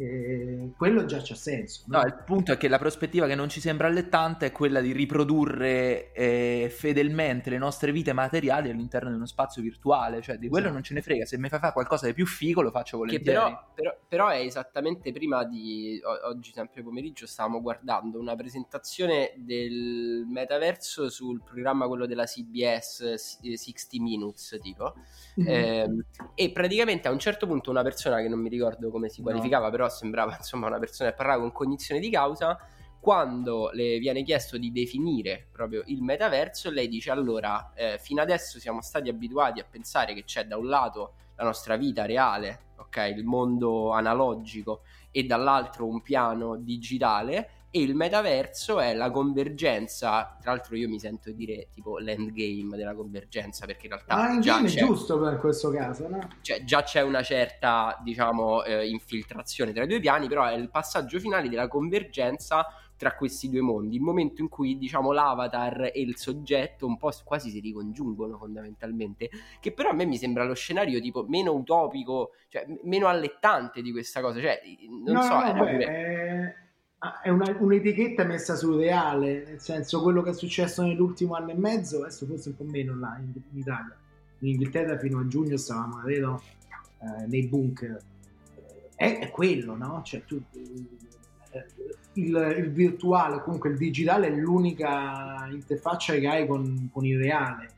[0.00, 1.82] Eh, quello già c'ha senso.
[1.88, 1.98] no?
[1.98, 4.92] No, il punto è che la prospettiva che non ci sembra allettante è quella di
[4.92, 10.66] riprodurre eh, fedelmente le nostre vite materiali all'interno di uno spazio virtuale, cioè di quello
[10.66, 10.74] Esatto.
[10.74, 13.04] non ce ne frega, se mi fai fare qualcosa di più figo lo faccio Che
[13.06, 13.38] volentieri.
[13.38, 19.32] però, però- però è esattamente prima di o- oggi, sempre pomeriggio, stavamo guardando una presentazione
[19.36, 24.94] del metaverso sul programma quello della CBS eh, 60 Minutes, tipo.
[25.34, 25.46] Mhm.
[25.48, 26.04] Ehm,
[26.36, 29.26] e praticamente a un certo punto una persona che non mi ricordo come si No.
[29.28, 32.58] qualificava, sembrava insomma una persona che parlava con cognizione di causa.
[33.00, 38.58] Quando le viene chiesto di definire proprio il metaverso, lei dice: Allora, eh, fino adesso
[38.58, 43.12] siamo stati abituati a pensare che c'è da un lato la nostra vita reale, ok,
[43.16, 47.50] il mondo analogico, e dall'altro un piano digitale.
[47.70, 50.36] E il metaverso è la convergenza.
[50.40, 54.40] Tra l'altro, io mi sento dire tipo l'endgame della convergenza, perché in realtà Ah, in
[54.40, 56.18] già game è c'è giusto per questo caso, no?
[56.40, 60.70] cioè, già c'è una certa, diciamo, eh, infiltrazione tra i due piani, però è il
[60.70, 66.00] passaggio finale della convergenza tra questi due mondi, il momento in cui, diciamo, l'avatar e
[66.00, 70.54] il soggetto un po' quasi si ricongiungono fondamentalmente, che però a me mi sembra lo
[70.54, 74.60] scenario tipo meno utopico, cioè meno allettante di questa cosa, cioè,
[75.04, 76.66] non no, so, no, no, beh, è, ah,
[77.22, 81.54] è una- un'etichetta messa sul reale, nel senso quello che è successo nell'ultimo anno e
[81.54, 83.96] mezzo, adesso forse un po' meno là in, in Italia.
[84.40, 86.42] In Inghilterra fino a giugno stavamo, credo,
[86.98, 88.00] eh, nei bunker.
[88.94, 90.02] È, è quello, no?
[90.04, 91.66] Cioè, tu, eh,
[92.14, 97.76] il, il virtuale, comunque il digitale è l'unica interfaccia che hai con, con il reale.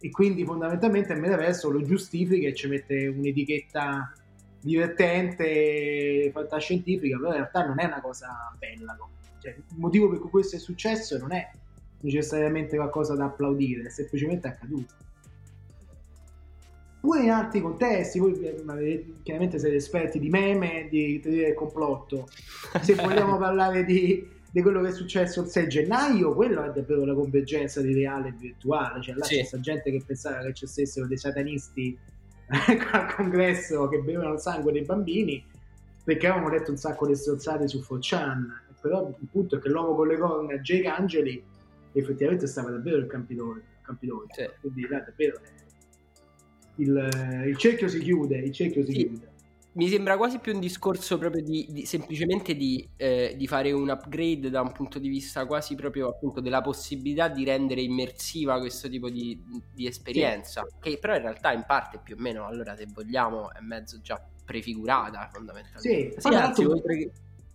[0.00, 4.12] E quindi fondamentalmente il metaverso lo giustifica e ci mette un'etichetta
[4.60, 8.96] divertente, fantascientifica, però in realtà non è una cosa bella.
[9.40, 11.50] Cioè, il motivo per cui questo è successo non è
[12.00, 14.94] necessariamente qualcosa da applaudire, è semplicemente accaduto.
[17.00, 18.38] Pure in altri contesti, voi
[19.22, 22.28] chiaramente siete esperti di meme, di teoria del complotto.
[22.82, 27.06] Se vogliamo parlare di, di quello che è successo il 6 gennaio, quello è davvero
[27.06, 29.00] la convergenza di reale e virtuale.
[29.00, 29.42] Cioè, là Sì.
[29.42, 31.98] c'è gente che pensava che ci stessero dei satanisti
[32.92, 35.44] al congresso che bevevano il sangue dei bambini
[36.02, 38.46] perché avevamo letto un sacco di stronzate su 4chan.
[38.80, 41.42] Però il punto è che l'uomo con le corna, Jake Angeli,
[41.92, 43.62] effettivamente stava davvero il Campidoglio.
[43.82, 44.28] Campidoglio.
[44.32, 44.48] Sì.
[44.60, 45.38] Quindi là davvero
[46.76, 49.06] il, il cerchio si chiude, il cerchio si Sì.
[49.06, 49.28] chiude.
[49.72, 53.88] Mi sembra quasi più un discorso proprio di, di- semplicemente di, eh, di fare un
[53.88, 58.88] upgrade da un punto di vista quasi proprio appunto della possibilità di rendere immersiva questo
[58.88, 59.40] tipo di,
[59.72, 63.60] di esperienza, che però in realtà in parte più o meno, allora se vogliamo, è
[63.60, 66.20] mezzo già prefigurata fondamentalmente.
[66.20, 67.12] Sì, Sì, anzi, oltre che,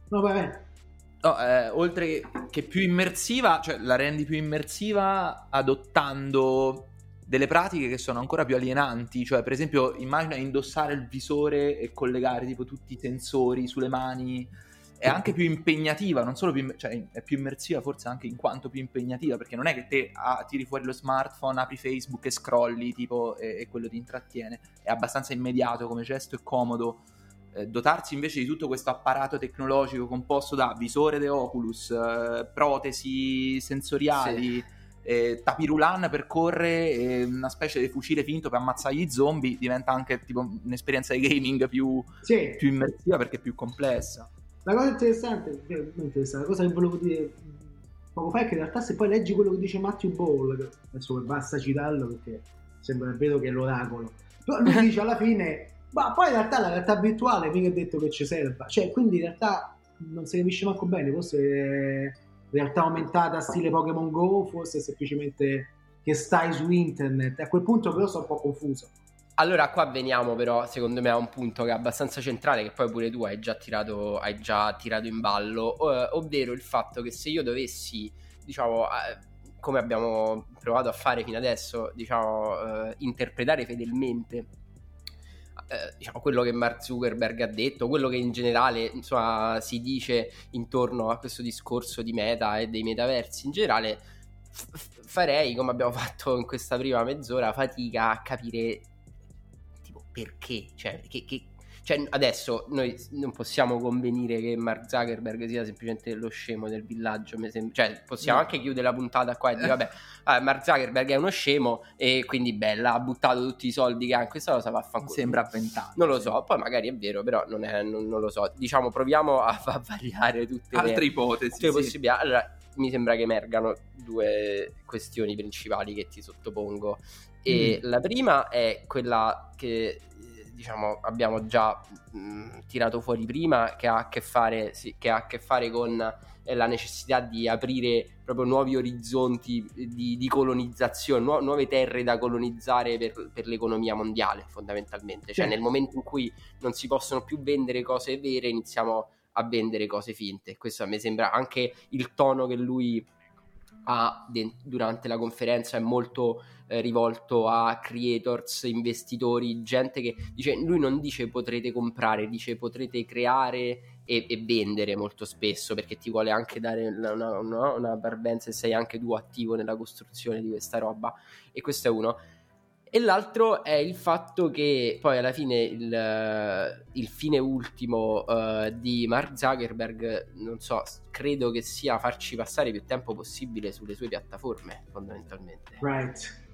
[0.07, 0.49] No, vai.
[1.21, 6.94] no, eh, oltre che più immersiva, cioè la rendi più immersiva adottando
[7.25, 11.91] delle pratiche che sono ancora più alienanti, cioè per esempio immagina indossare il visore e
[11.91, 14.47] collegare tipo tutti i sensori sulle mani,
[14.97, 18.69] è anche più impegnativa, non solo più, cioè è più immersiva forse anche in quanto
[18.69, 22.31] più impegnativa, perché non è che te ah, tiri fuori lo smartphone, apri Facebook e
[22.31, 27.01] scrolli tipo e, e quello ti intrattiene, è abbastanza immediato come gesto e comodo.
[27.53, 33.59] Eh, dotarsi invece di tutto questo apparato tecnologico composto da visore de Oculus, eh, protesi
[33.61, 34.63] sensoriali,
[35.05, 39.91] eh, tapirulan per correre, e una specie di fucile finto per ammazzare gli zombie, diventa
[39.91, 44.29] anche tipo un'esperienza di gaming più, Sì, più immersiva perché più complessa.
[44.63, 47.49] la cosa interessante, eh, interessante, la cosa che volevo dire mh,
[48.13, 51.19] poco fa è che in realtà se poi leggi quello che dice Matthew Ball, adesso
[51.21, 52.41] basta citarlo perché
[52.79, 54.11] sembra vero che è l'oracolo,
[54.43, 57.99] però lui dice alla fine, ma poi in realtà la realtà virtuale mica è detto
[57.99, 62.13] che ci serva, cioè quindi in realtà non si capisce manco bene, forse è
[62.55, 65.69] realtà aumentata stile Pokémon Go, forse semplicemente
[66.03, 68.89] che stai su internet, a quel punto però sono un po' confuso.
[69.37, 72.89] Allora, qua veniamo però, secondo me, a un punto che è abbastanza centrale, che poi
[72.89, 77.11] pure tu hai già tirato, hai già tirato in ballo, eh, ovvero il fatto che
[77.11, 78.09] se io dovessi,
[78.45, 84.45] diciamo, eh, come abbiamo provato a fare fino adesso, diciamo, eh, interpretare fedelmente
[85.67, 90.31] eh, diciamo, quello che Mark Zuckerberg ha detto, quello che in generale insomma, si dice
[90.51, 93.99] intorno a questo discorso di meta e dei metaversi in generale,
[94.51, 98.81] f- farei, come abbiamo fatto in questa prima mezz'ora, fatica a capire
[99.81, 101.45] tipo perché, cioè, che, che-
[101.85, 107.37] cioè, adesso noi non possiamo convenire che Mark Zuckerberg sia semplicemente lo scemo del villaggio.
[107.47, 109.89] Sem- cioè, possiamo anche chiudere la puntata qua e dire, vabbè,
[110.23, 114.15] ah, Mark Zuckerberg è uno scemo e quindi bella, ha buttato tutti i soldi che
[114.15, 115.13] ha in questa cosa, vaffanculo.
[115.13, 115.91] Sembra avventato.
[115.97, 118.51] Non lo so, poi magari è vero, però non, è, non, non lo so.
[118.57, 121.51] Diciamo, proviamo a, a variare tutte Altre le, ipotesi.
[121.51, 121.77] tutte le sì.
[121.77, 122.17] possibilità.
[122.17, 126.97] Allora, mi sembra che emergano due questioni principali che ti sottopongo.
[127.43, 127.89] E Mm.
[127.91, 129.99] la prima è quella che
[130.55, 131.79] diciamo abbiamo già
[132.11, 135.69] mh, tirato fuori prima, che ha a che fare, sì, che ha a che fare
[135.69, 135.99] con
[136.43, 142.17] eh, la necessità di aprire proprio nuovi orizzonti di, di colonizzazione, nu- nuove terre da
[142.17, 145.33] colonizzare per, per l'economia mondiale, fondamentalmente.
[145.33, 145.51] Cioè, Sì.
[145.51, 150.13] nel momento in cui non si possono più vendere cose vere, iniziamo a vendere cose
[150.13, 150.57] finte.
[150.57, 153.05] Questo a me sembra anche il tono che lui
[153.87, 160.55] ha de- durante la conferenza è molto eh, rivolto a creators, investitori, gente che dice
[160.55, 166.09] lui non dice potrete comprare, dice potrete creare e, e vendere molto spesso perché ti
[166.09, 170.41] vuole anche dare una, una, una, una parvenza e sei anche tu attivo nella costruzione
[170.41, 171.13] di questa roba
[171.51, 172.17] e questo è uno.
[172.87, 179.05] E l'altro è il fatto che poi alla fine il, il fine ultimo eh, di
[179.05, 184.85] Mark Zuckerberg, non so, credo che sia farci passare più tempo possibile sulle sue piattaforme,
[184.91, 185.77] fondamentalmente.
[185.81, 186.44] Right.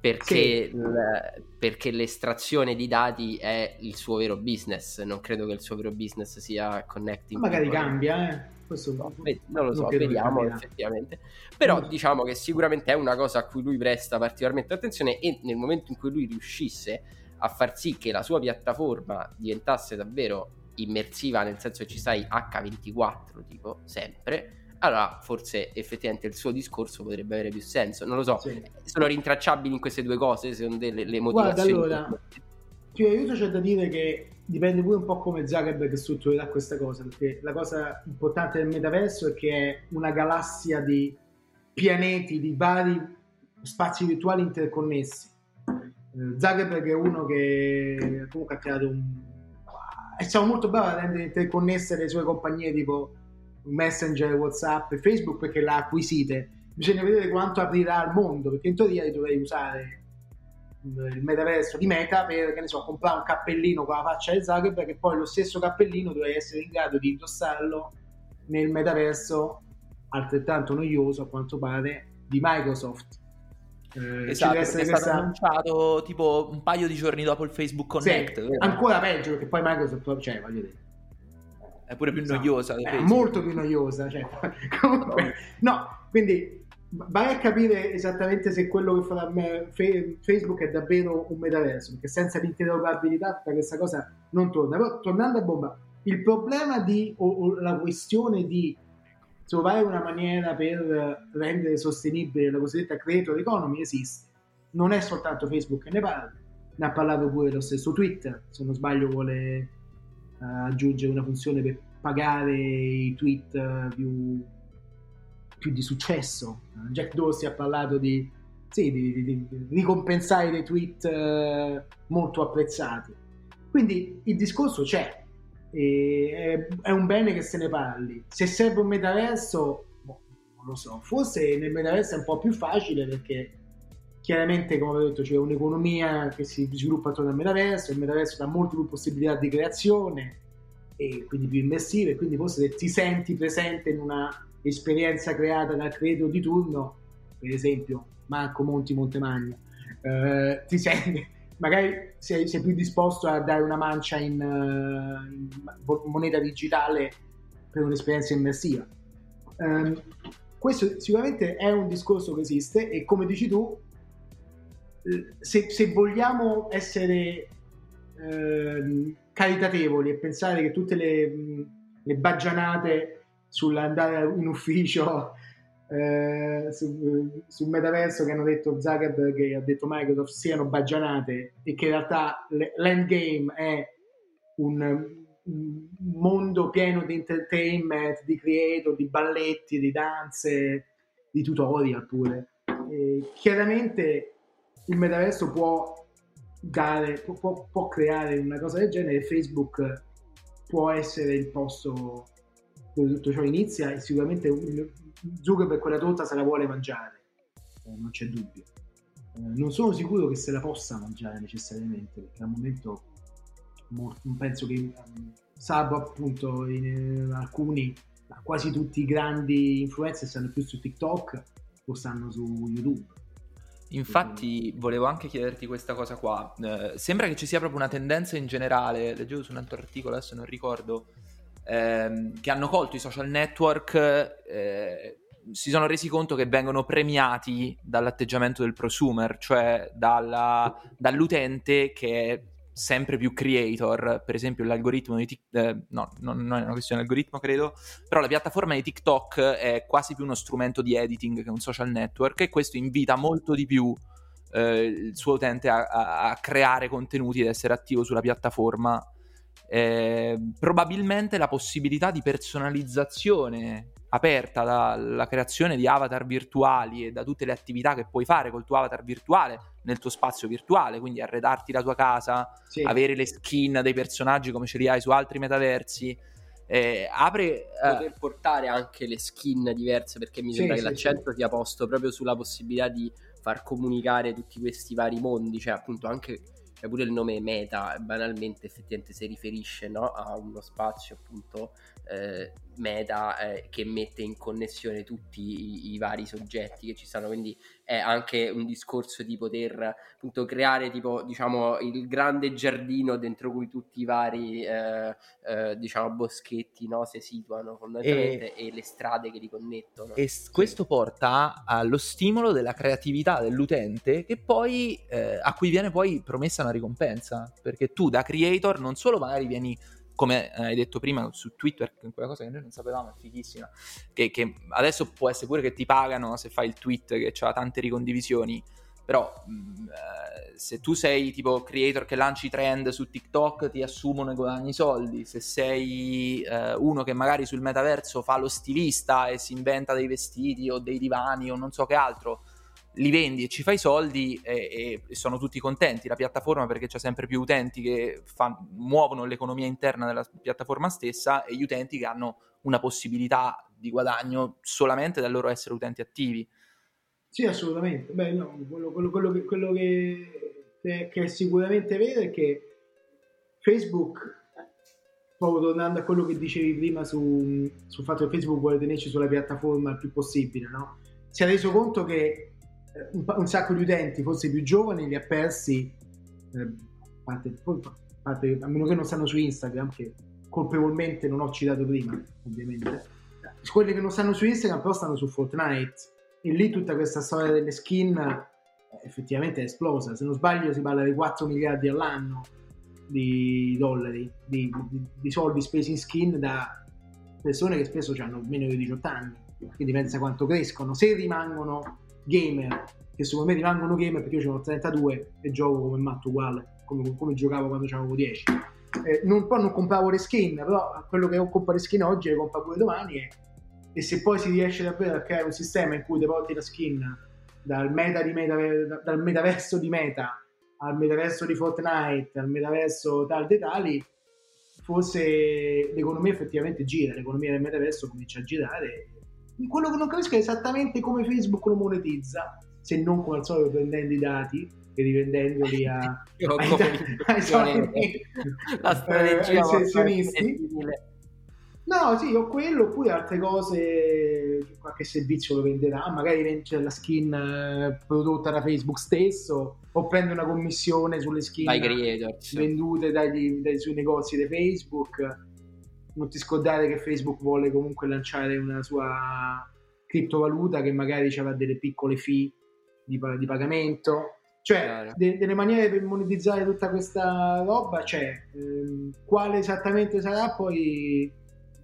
[0.00, 5.02] Perché, l- perché l'estrazione di dati è il suo vero business.
[5.02, 7.40] Non credo che il suo vero business sia connecting.
[7.40, 7.80] Magari people.
[7.80, 8.58] cambia, eh.
[8.66, 9.12] Questo No,
[9.48, 11.18] non lo so, che vediamo effettivamente.
[11.56, 15.56] Però diciamo che sicuramente è una cosa a cui lui presta particolarmente attenzione e nel
[15.56, 17.02] momento in cui lui riuscisse
[17.38, 22.20] a far sì che la sua piattaforma diventasse davvero immersiva, nel senso che ci stai
[22.20, 28.04] H24, tipo, sempre, allora forse effettivamente il suo discorso potrebbe avere più senso.
[28.06, 28.62] Non lo so, Sì.
[28.84, 31.82] sono rintracciabili in queste due cose, secondo te le, le Guarda, motivazioni?
[31.82, 32.20] allora,
[32.92, 37.04] Più aiuto c'è da dire che dipende pure un po' come Zuckerberg strutturerà questa cosa,
[37.04, 41.16] perché la cosa importante del metaverso è che è una galassia di
[41.72, 43.00] pianeti, di vari
[43.62, 45.28] spazi virtuali interconnessi.
[45.68, 49.02] Eh, Zuckerberg è uno che comunque ha creato un...
[50.18, 53.14] è stato molto bravo a rendere interconnesse le sue compagnie tipo
[53.64, 56.50] Messenger, Whatsapp e Facebook perché l'ha acquisite.
[56.74, 59.96] Bisogna vedere quanto aprirà al mondo, perché in teoria dovrei usare
[60.82, 64.42] il metaverso di Meta per che ne so, comprare un cappellino con la faccia di
[64.42, 67.92] Zuckerberg e poi lo stesso cappellino dovrei essere in grado di indossarlo
[68.46, 69.62] nel metaverso
[70.08, 73.18] altrettanto noioso a quanto pare di Microsoft.
[73.94, 78.08] Eh, Esatto, è stato questa- annunciato tipo un paio di giorni dopo il Facebook Sì,
[78.08, 78.40] Connect.
[78.40, 78.56] vero?
[78.60, 80.74] ancora peggio perché poi Microsoft cioè voglio dire
[81.90, 82.38] È pure più Esatto.
[82.38, 82.76] noiosa.
[82.76, 84.24] è molto più noiosa cioè,
[84.80, 90.70] comunque no quindi vai a capire esattamente se quello che farà me- Fe- Facebook è
[90.70, 95.76] davvero un metaverso perché senza l'interrogabilità tutta questa cosa non torna però tornando a bomba
[96.04, 98.76] il problema di o, o la questione di
[99.46, 104.28] trovare una maniera per rendere sostenibile la cosiddetta creator economy esiste
[104.74, 106.32] non è soltanto Facebook che ne parla
[106.76, 109.68] ne ha parlato pure lo stesso Twitter se non sbaglio vuole
[110.40, 114.42] aggiungere una funzione per pagare i tweet eh, più,
[115.58, 116.62] più di successo.
[116.74, 118.28] Eh, Jack Dorsey ha parlato di,
[118.68, 123.12] sì, di, di- di- ricompensare dei tweet eh, molto apprezzati.
[123.70, 125.22] Quindi il discorso c'è,
[125.70, 128.24] è, è un bene che se ne parli.
[128.28, 130.20] Se serve un metaverso, boh,
[130.56, 133.52] non lo so, forse nel metaverso è un po' più facile perché
[134.30, 138.46] chiaramente, come ho detto, c'è un'economia che si sviluppa attorno al metaverso, il metaverso dà
[138.46, 140.36] molte più possibilità di creazione
[140.94, 145.92] e quindi più immersive, quindi forse se ti senti presente in una esperienza creata dal
[145.92, 146.94] credo di turno,
[147.40, 149.56] per esempio Marco Monti Montemagno,
[150.02, 155.48] eh, ti senti, magari sei, sei più disposto a dare una mancia in, eh, in
[156.04, 157.10] moneta digitale
[157.68, 158.86] per un'esperienza immersiva.
[159.56, 160.00] Ehm,
[160.56, 163.89] questo sicuramente è un discorso che esiste e come dici tu, eh,
[165.40, 167.48] se, se vogliamo essere
[168.18, 171.32] ehm, caritatevoli e pensare che tutte le,
[172.02, 175.32] le baggianate sull'andare in ufficio
[175.90, 181.74] eh, su- sul metaverso che hanno detto Zuckerberg e ha detto Microsoft siano baggianate e
[181.74, 183.88] che in realtà l'endgame è
[184.56, 184.80] un,
[185.42, 190.86] un mondo pieno di entertainment, di creator, di balletti, di danze,
[191.30, 192.48] di tutorial pure.
[192.90, 194.34] E chiaramente
[194.90, 195.94] il metaverso può
[196.60, 200.02] dare, può- può, creare una cosa del genere Facebook
[200.66, 202.26] può essere il posto
[202.94, 204.50] dove tutto ciò inizia e sicuramente
[205.40, 207.22] Zuckerberg quella torta se la vuole mangiare,
[207.84, 208.64] eh, non c'è dubbio.
[209.36, 213.02] Eh, non sono sicuro che se la possa mangiare necessariamente perché al momento
[213.88, 214.92] non penso che
[215.56, 217.94] salvo appunto in, alcuni,
[218.42, 221.42] quasi tutti i grandi influencer stanno più su TikTok
[221.86, 223.19] o stanno su YouTube.
[223.90, 226.52] Infatti volevo anche chiederti questa cosa qua.
[226.62, 230.16] Eh, sembra che ci sia proprio una tendenza in generale, leggevo su un altro articolo,
[230.16, 231.06] adesso non ricordo,
[231.64, 233.94] ehm, che hanno colto i social network,
[234.46, 235.16] eh,
[235.52, 242.42] si sono resi conto che vengono premiati dall'atteggiamento del prosumer, cioè dalla, dall'utente che è
[242.80, 247.08] sempre più creator, per esempio l'algoritmo di TikTok, eh, no, non è una questione di
[247.08, 247.74] algoritmo credo,
[248.08, 251.90] però la piattaforma di TikTok è quasi più uno strumento di editing che un social
[251.90, 253.94] network e questo invita molto di più
[254.52, 258.98] eh, il suo utente a, a, a, creare contenuti ed essere attivo sulla piattaforma.
[259.68, 267.44] Eh, probabilmente la possibilità di personalizzazione aperta dalla creazione di avatar virtuali e da tutte
[267.44, 271.72] le attività che puoi fare col tuo avatar virtuale nel tuo spazio virtuale, quindi arredarti
[271.72, 272.82] la tua casa, sì.
[272.82, 276.16] avere le skin dei personaggi come ce li hai su altri metaversi.
[276.66, 280.88] Eh, apre eh, poter portare anche le skin diverse perché mi sì, sembra sì, che
[280.88, 286.06] l'accento sia posto proprio sulla possibilità di far comunicare tutti questi vari mondi, cioè appunto
[286.06, 286.40] anche
[286.88, 291.72] pure il nome meta banalmente effettivamente si riferisce no, a uno spazio appunto
[292.10, 297.26] eh, meta eh, che mette in connessione tutti i, i, vari soggetti che ci stanno
[297.26, 303.52] quindi è anche un discorso di poter appunto creare tipo diciamo il grande giardino dentro
[303.52, 305.14] cui tutti i vari eh,
[305.46, 310.28] eh diciamo boschetti no, si situano fondamentalmente e, e, le strade che li connettono e
[310.28, 310.50] sì.
[310.50, 316.62] questo porta allo stimolo della creatività dell'utente che poi eh, a cui viene poi promessa
[316.62, 319.76] una ricompensa perché tu da creator non solo magari vieni
[320.20, 323.66] come hai detto prima su Twitter, quella cosa che noi non sapevamo è fighissima,
[324.12, 327.52] che, che adesso può essere pure che ti pagano se fai il tweet che ha
[327.54, 328.62] tante ricondivisioni,
[329.02, 333.82] però mh, mm, eh, se tu sei tipo creator che lanci trend su TikTok ti
[333.82, 339.28] assumono e guadagni soldi, se sei eh, uno che magari sul metaverso fa lo stilista
[339.28, 342.42] e si inventa dei vestiti o dei divani o non so che altro,
[343.00, 346.98] li vendi e ci fai soldi e, e, sono tutti contenti la piattaforma perché c'è
[346.98, 352.04] sempre più utenti che fan, muovono l'economia interna della piattaforma stessa e gli utenti che
[352.04, 356.46] hanno una possibilità di guadagno solamente dal loro essere utenti attivi.
[357.28, 358.12] Sì, assolutamente.
[358.12, 362.76] Beh, no, quello, quello, quello, che, quello che, che, è sicuramente vero è che
[363.60, 364.18] Facebook,
[365.38, 369.28] proprio tornando a quello che dicevi prima su, sul fatto che Facebook vuole tenerci sulla
[369.28, 370.98] piattaforma il più possibile, no?
[371.30, 372.49] si è reso conto che
[373.12, 375.92] un, un, sacco di utenti, forse più giovani, li ha persi,
[376.52, 376.68] eh,
[377.24, 377.54] parte,
[378.22, 380.12] parte, a meno che non stanno su Instagram, che
[380.48, 383.18] colpevolmente non ho citato prima, ovviamente.
[383.70, 385.94] Quelli che non stanno su Instagram però stanno su Fortnite
[386.40, 390.16] e lì tutta questa storia delle skin eh, effettivamente è esplosa.
[390.16, 392.42] Se non sbaglio si parla di 4 miliardi all'anno
[393.06, 396.84] di dollari, di, di, di soldi spesi in skin da
[397.42, 399.34] persone che spesso hanno meno di 18 anni,
[399.74, 400.94] quindi pensa quanto crescono.
[400.94, 405.98] Se rimangono gamer che secondo me rimangono gamer perché io ho 32 e gioco come
[405.98, 408.44] matto uguale come, come giocavo quando avevo 10
[409.04, 412.30] eh, non, poi non compravo le skin però quello che ho comprato le skin oggi
[412.30, 413.28] le compro pure domani e,
[413.92, 417.00] e, se poi si riesce davvero a creare un sistema in cui deporti la skin
[417.62, 418.56] dal, meta di meta,
[419.04, 420.42] dal metaverso di meta
[420.78, 424.04] al metaverso di Fortnite al metaverso tal dei tali
[424.82, 429.19] forse l'economia effettivamente gira l'economia del metaverso comincia a girare
[429.68, 433.70] quello che non capisco è esattamente come Facebook lo monetizza, se non come al solito
[433.70, 435.98] prendendo i dati e rivendendoli a,
[436.46, 436.76] ai,
[437.26, 438.20] ai soliti
[438.80, 440.58] la strategia eh, ai sessionisti.
[441.90, 447.34] No, sì, ho quello, oppure altre cose, qualche servizio lo venderà, magari c'è la skin
[447.34, 451.66] eh, prodotta da Facebook stesso, o prende una commissione sulle skin
[452.52, 455.48] vendute dagli, dai, sui negozi di Facebook
[456.14, 459.68] non ti scordare che Facebook vuole comunque lanciare una sua
[460.06, 462.52] criptovaluta che magari avrà delle piccole fee
[463.04, 464.36] di, di pagamento.
[464.62, 468.32] Cioè, de- delle maniere per monetizzare tutta questa roba c'è.
[468.54, 471.32] Ehm, quale esattamente sarà poi,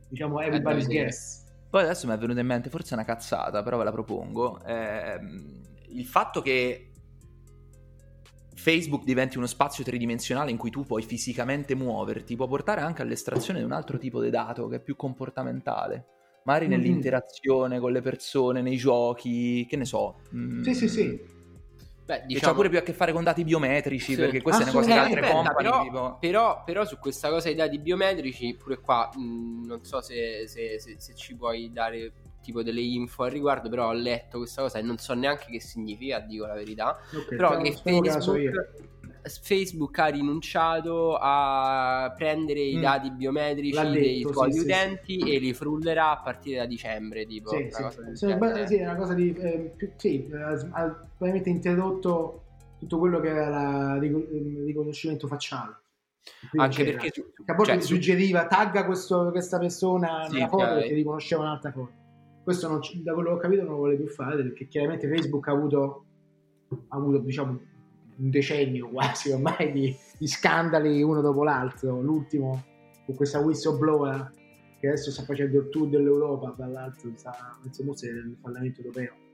[0.09, 1.45] diciamo, everybody's guess.
[1.71, 4.63] Poi adesso mi è venuta in mente, forse è una cazzata, però ve la propongo.
[4.65, 5.19] Eh,
[5.89, 6.91] il fatto che
[8.57, 13.59] Facebook diventi uno spazio tridimensionale in cui tu puoi fisicamente muoverti, può portare anche all'estrazione
[13.59, 16.07] di un altro tipo di dato che è più comportamentale.
[16.45, 16.79] Magari mm-hmm.
[16.79, 20.21] nell'interazione con le persone, nei giochi, che ne so.
[20.35, 20.63] Mm.
[20.63, 21.35] Sì, sì, sì.
[22.07, 22.47] Beh, diciamo...
[22.47, 24.17] c'ha pure più a che fare con dati biometrici, sì.
[24.17, 26.17] perché queste sono cose che altre compagnie però, tipo...
[26.21, 30.47] però, però, su questa cosa dei dati biometrici, pure qua, mh, mm, non so se,
[30.47, 32.13] se, se, se ci puoi dare
[32.47, 35.61] tipo delle info al riguardo, però ho letto questa cosa e non so neanche che
[35.61, 36.97] significa, dico la verità.
[37.13, 38.49] Okay, però che Facebook,
[39.43, 42.81] Facebook ha rinunciato a prendere i Mm.
[42.81, 46.67] dati biometrici L'ha dei detto, suoi sì, sì, utenti e li frullerà a partire da
[46.67, 47.51] dicembre, tipo.
[47.51, 47.83] Sì, una sì.
[47.83, 49.35] cosa Sì, beh, sì, è una cosa di...
[49.35, 52.43] eh, più- sì, ha, ha veramente interrotto
[52.79, 55.81] tutto quello che era il riconoscimento facciale.
[56.51, 56.99] Prima Anche c'era.
[56.99, 61.43] perché Che a volte cioè, suggeriva tagga questo- questa persona Sì, nella foto perché riconosceva
[61.43, 61.93] un'altra foto.
[62.47, 65.49] Questo non da quello che ho capito non lo vuole più fare perché chiaramente Facebook
[65.49, 66.05] ha avuto,
[66.69, 67.59] ha avuto diciamo
[68.19, 72.01] un decennio quasi ormai di, di scandali uno dopo l'altro.
[72.01, 72.63] L'ultimo
[73.05, 74.33] con questa whistleblower
[74.79, 79.26] che adesso sta facendo il tour dell'Europa, tra l'altro sta insomma se il Parlamento europeo.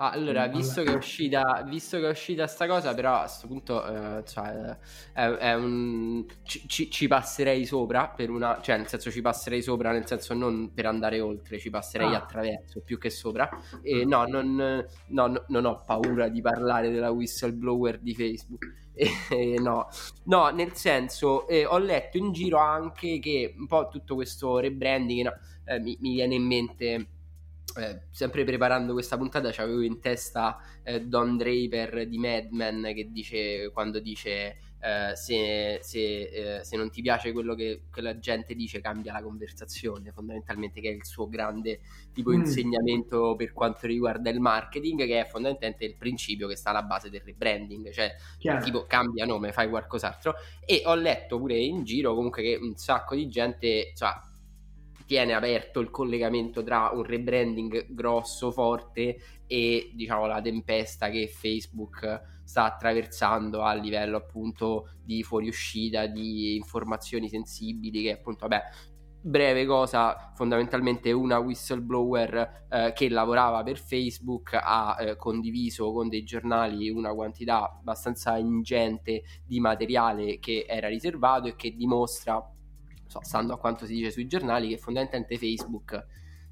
[0.00, 3.48] Ah, allora, visto che è uscita, visto che è uscita sta cosa, però a questo
[3.48, 4.78] punto eh, cioè,
[5.12, 9.90] è, è un, ci, ci- passerei sopra per una, cioè nel senso ci passerei sopra,
[9.90, 12.18] nel senso non per andare oltre, ci passerei Ah.
[12.18, 13.48] attraverso più che sopra.
[13.82, 18.66] E no, non, no, no, non ho paura di parlare della whistleblower di Facebook.
[19.60, 19.86] No,
[20.24, 25.24] no, nel senso, eh, ho letto in giro anche che un po' tutto questo rebranding
[25.24, 25.32] no,
[25.64, 27.06] eh, mi, mi viene in mente.
[27.78, 33.08] Eh, sempre preparando questa puntata c'avevo in testa eh, Don Draper di Mad Men che
[33.10, 38.18] dice quando dice eh, se, se, eh, se non ti piace quello che, che la
[38.18, 41.80] gente dice cambia la conversazione fondamentalmente che è il suo grande
[42.12, 42.40] tipo Mm.
[42.40, 47.10] insegnamento per quanto riguarda il marketing che è fondamentalmente il principio che sta alla base
[47.10, 48.62] del rebranding cioè Chiaro.
[48.62, 50.34] tipo cambia nome, fai qualcos'altro.
[50.64, 54.10] E ho letto pure in giro comunque che un sacco di gente cioè,
[55.08, 62.42] tiene aperto il collegamento tra un rebranding grosso, forte e diciamo la tempesta che Facebook
[62.44, 68.62] sta attraversando a livello appunto di fuoriuscita, di informazioni sensibili che appunto vabbè
[69.20, 76.22] breve cosa, fondamentalmente una whistleblower eh, che lavorava per Facebook ha eh, condiviso con dei
[76.22, 82.42] giornali una quantità abbastanza ingente di materiale che era riservato e che dimostra,
[83.22, 86.06] stando a quanto si dice sui giornali, che fondamentalmente Facebook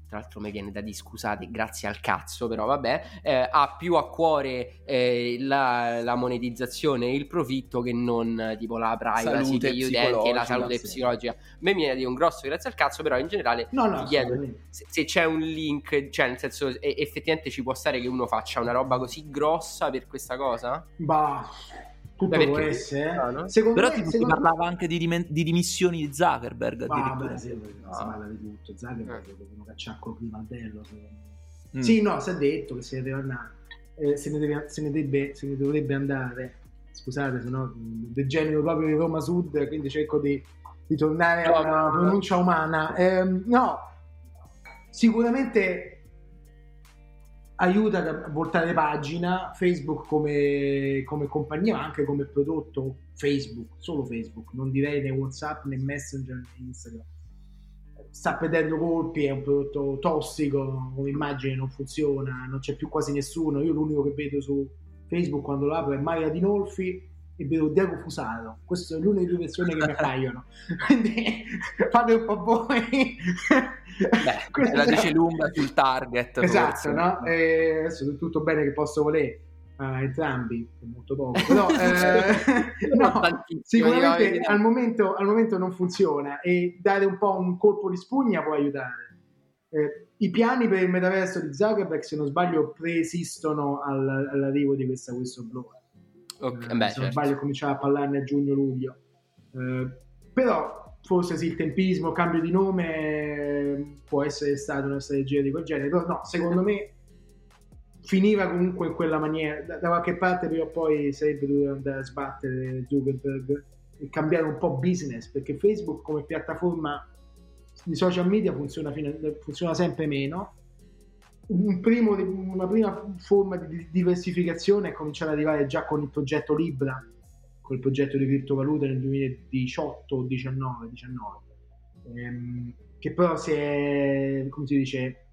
[0.07, 3.95] tra l'altro mi viene da dire scusate, grazie al cazzo, però vabbè, eh, ha più
[3.95, 9.83] a cuore eh, la, la monetizzazione e il profitto che non tipo la privacy degli
[9.83, 10.83] utenti e la salute sì.
[10.83, 11.33] psicologica.
[11.33, 14.03] A me viene da dire un grosso grazie al cazzo, però in generale No, no,
[14.03, 14.33] ti chiedo
[14.69, 18.61] se, se c'è un link, cioè nel senso effettivamente ci può stare che uno faccia
[18.61, 20.85] una roba così grossa per questa cosa?
[20.95, 21.49] Bah,
[22.17, 23.03] tutto Beh, può essere.
[23.03, 23.15] eh.
[23.15, 23.47] Ah, no?
[23.47, 27.13] Secondo Però me, tipo, si secondo- parlava anche di, dimen- di dimissioni di Zuckerberg Ah,
[27.15, 28.05] beh, sì, si Ah.
[28.05, 28.73] parla di tutto.
[28.75, 29.35] Zuckerberg Eh.
[29.37, 30.83] devono cacciare col primaldello.
[30.83, 31.79] secondo me.
[31.79, 31.81] Mm.
[31.81, 33.49] Sì, no, si è detto che se ne deve andare.
[33.95, 36.53] Eh, se, ne deve- se ne debbe- se ne dovrebbe andare.
[36.91, 40.43] Scusate, se no mh, degenero proprio di Roma Sud, quindi cerco di,
[40.87, 41.91] di tornare No, a una no, no.
[41.91, 42.95] pronuncia umana.
[42.95, 43.77] Ehm, no,
[44.89, 45.96] sicuramente
[47.59, 54.53] aiuta a voltare pagina Facebook come, come compagnia, ma anche come prodotto Facebook, solo Facebook,
[54.53, 57.05] non direi né WhatsApp né Messenger né Instagram.
[58.09, 63.11] Sta perdendo colpi, è un prodotto tossico, come immagine non funziona, non c'è più quasi
[63.11, 63.61] nessuno.
[63.61, 64.67] Io l'unico che vedo su
[65.07, 68.59] Facebook quando lo apro è Maria Dinolfi e vedo Diego Fusaro.
[68.65, 70.45] Queste sono le uniche due persone che mi appaiono.
[70.87, 71.45] Quindi
[71.91, 73.15] fate un po' voi.
[73.99, 76.39] Beh, La dice lunga sul target.
[76.39, 76.91] Esatto, forse.
[76.91, 77.23] no?
[77.25, 79.41] E adesso è tutto bene che posso volere
[79.79, 83.21] a entrambi, è molto poco, però eh, no,
[83.61, 88.41] sicuramente al momento, al momento non funziona e dare un po' un colpo di spugna
[88.41, 89.19] può aiutare.
[89.69, 94.87] Eh, I piani per il metaverso di Zuckerberg, se non sbaglio, preesistono al- all'arrivo di
[94.87, 95.76] questa whistleblower.
[96.39, 97.11] Ok, Eh, beh, se non certo.
[97.11, 98.95] sbaglio cominciava a parlarne a giugno-luglio.
[99.53, 99.87] Eh,
[100.33, 105.63] però forse sì, il tempismo, cambio di nome può essere stata una strategia di quel
[105.63, 106.91] genere, però no, secondo me
[108.01, 111.99] finiva comunque in quella maniera, da, da qualche parte prima o poi sarebbe dovuto andare
[111.99, 113.63] a sbattere Zuckerberg
[113.99, 117.07] e cambiare un po' business, perché Facebook come piattaforma
[117.83, 120.53] di social media funziona, fino- funziona sempre meno.
[121.47, 126.55] Un primo- una prima forma di diversificazione è cominciare ad arrivare già con il progetto
[126.55, 127.01] Libra,
[127.61, 131.37] con il progetto di criptovalute nel 2018 o 19, 19
[132.13, 135.25] ehm, che però si è, come si dice,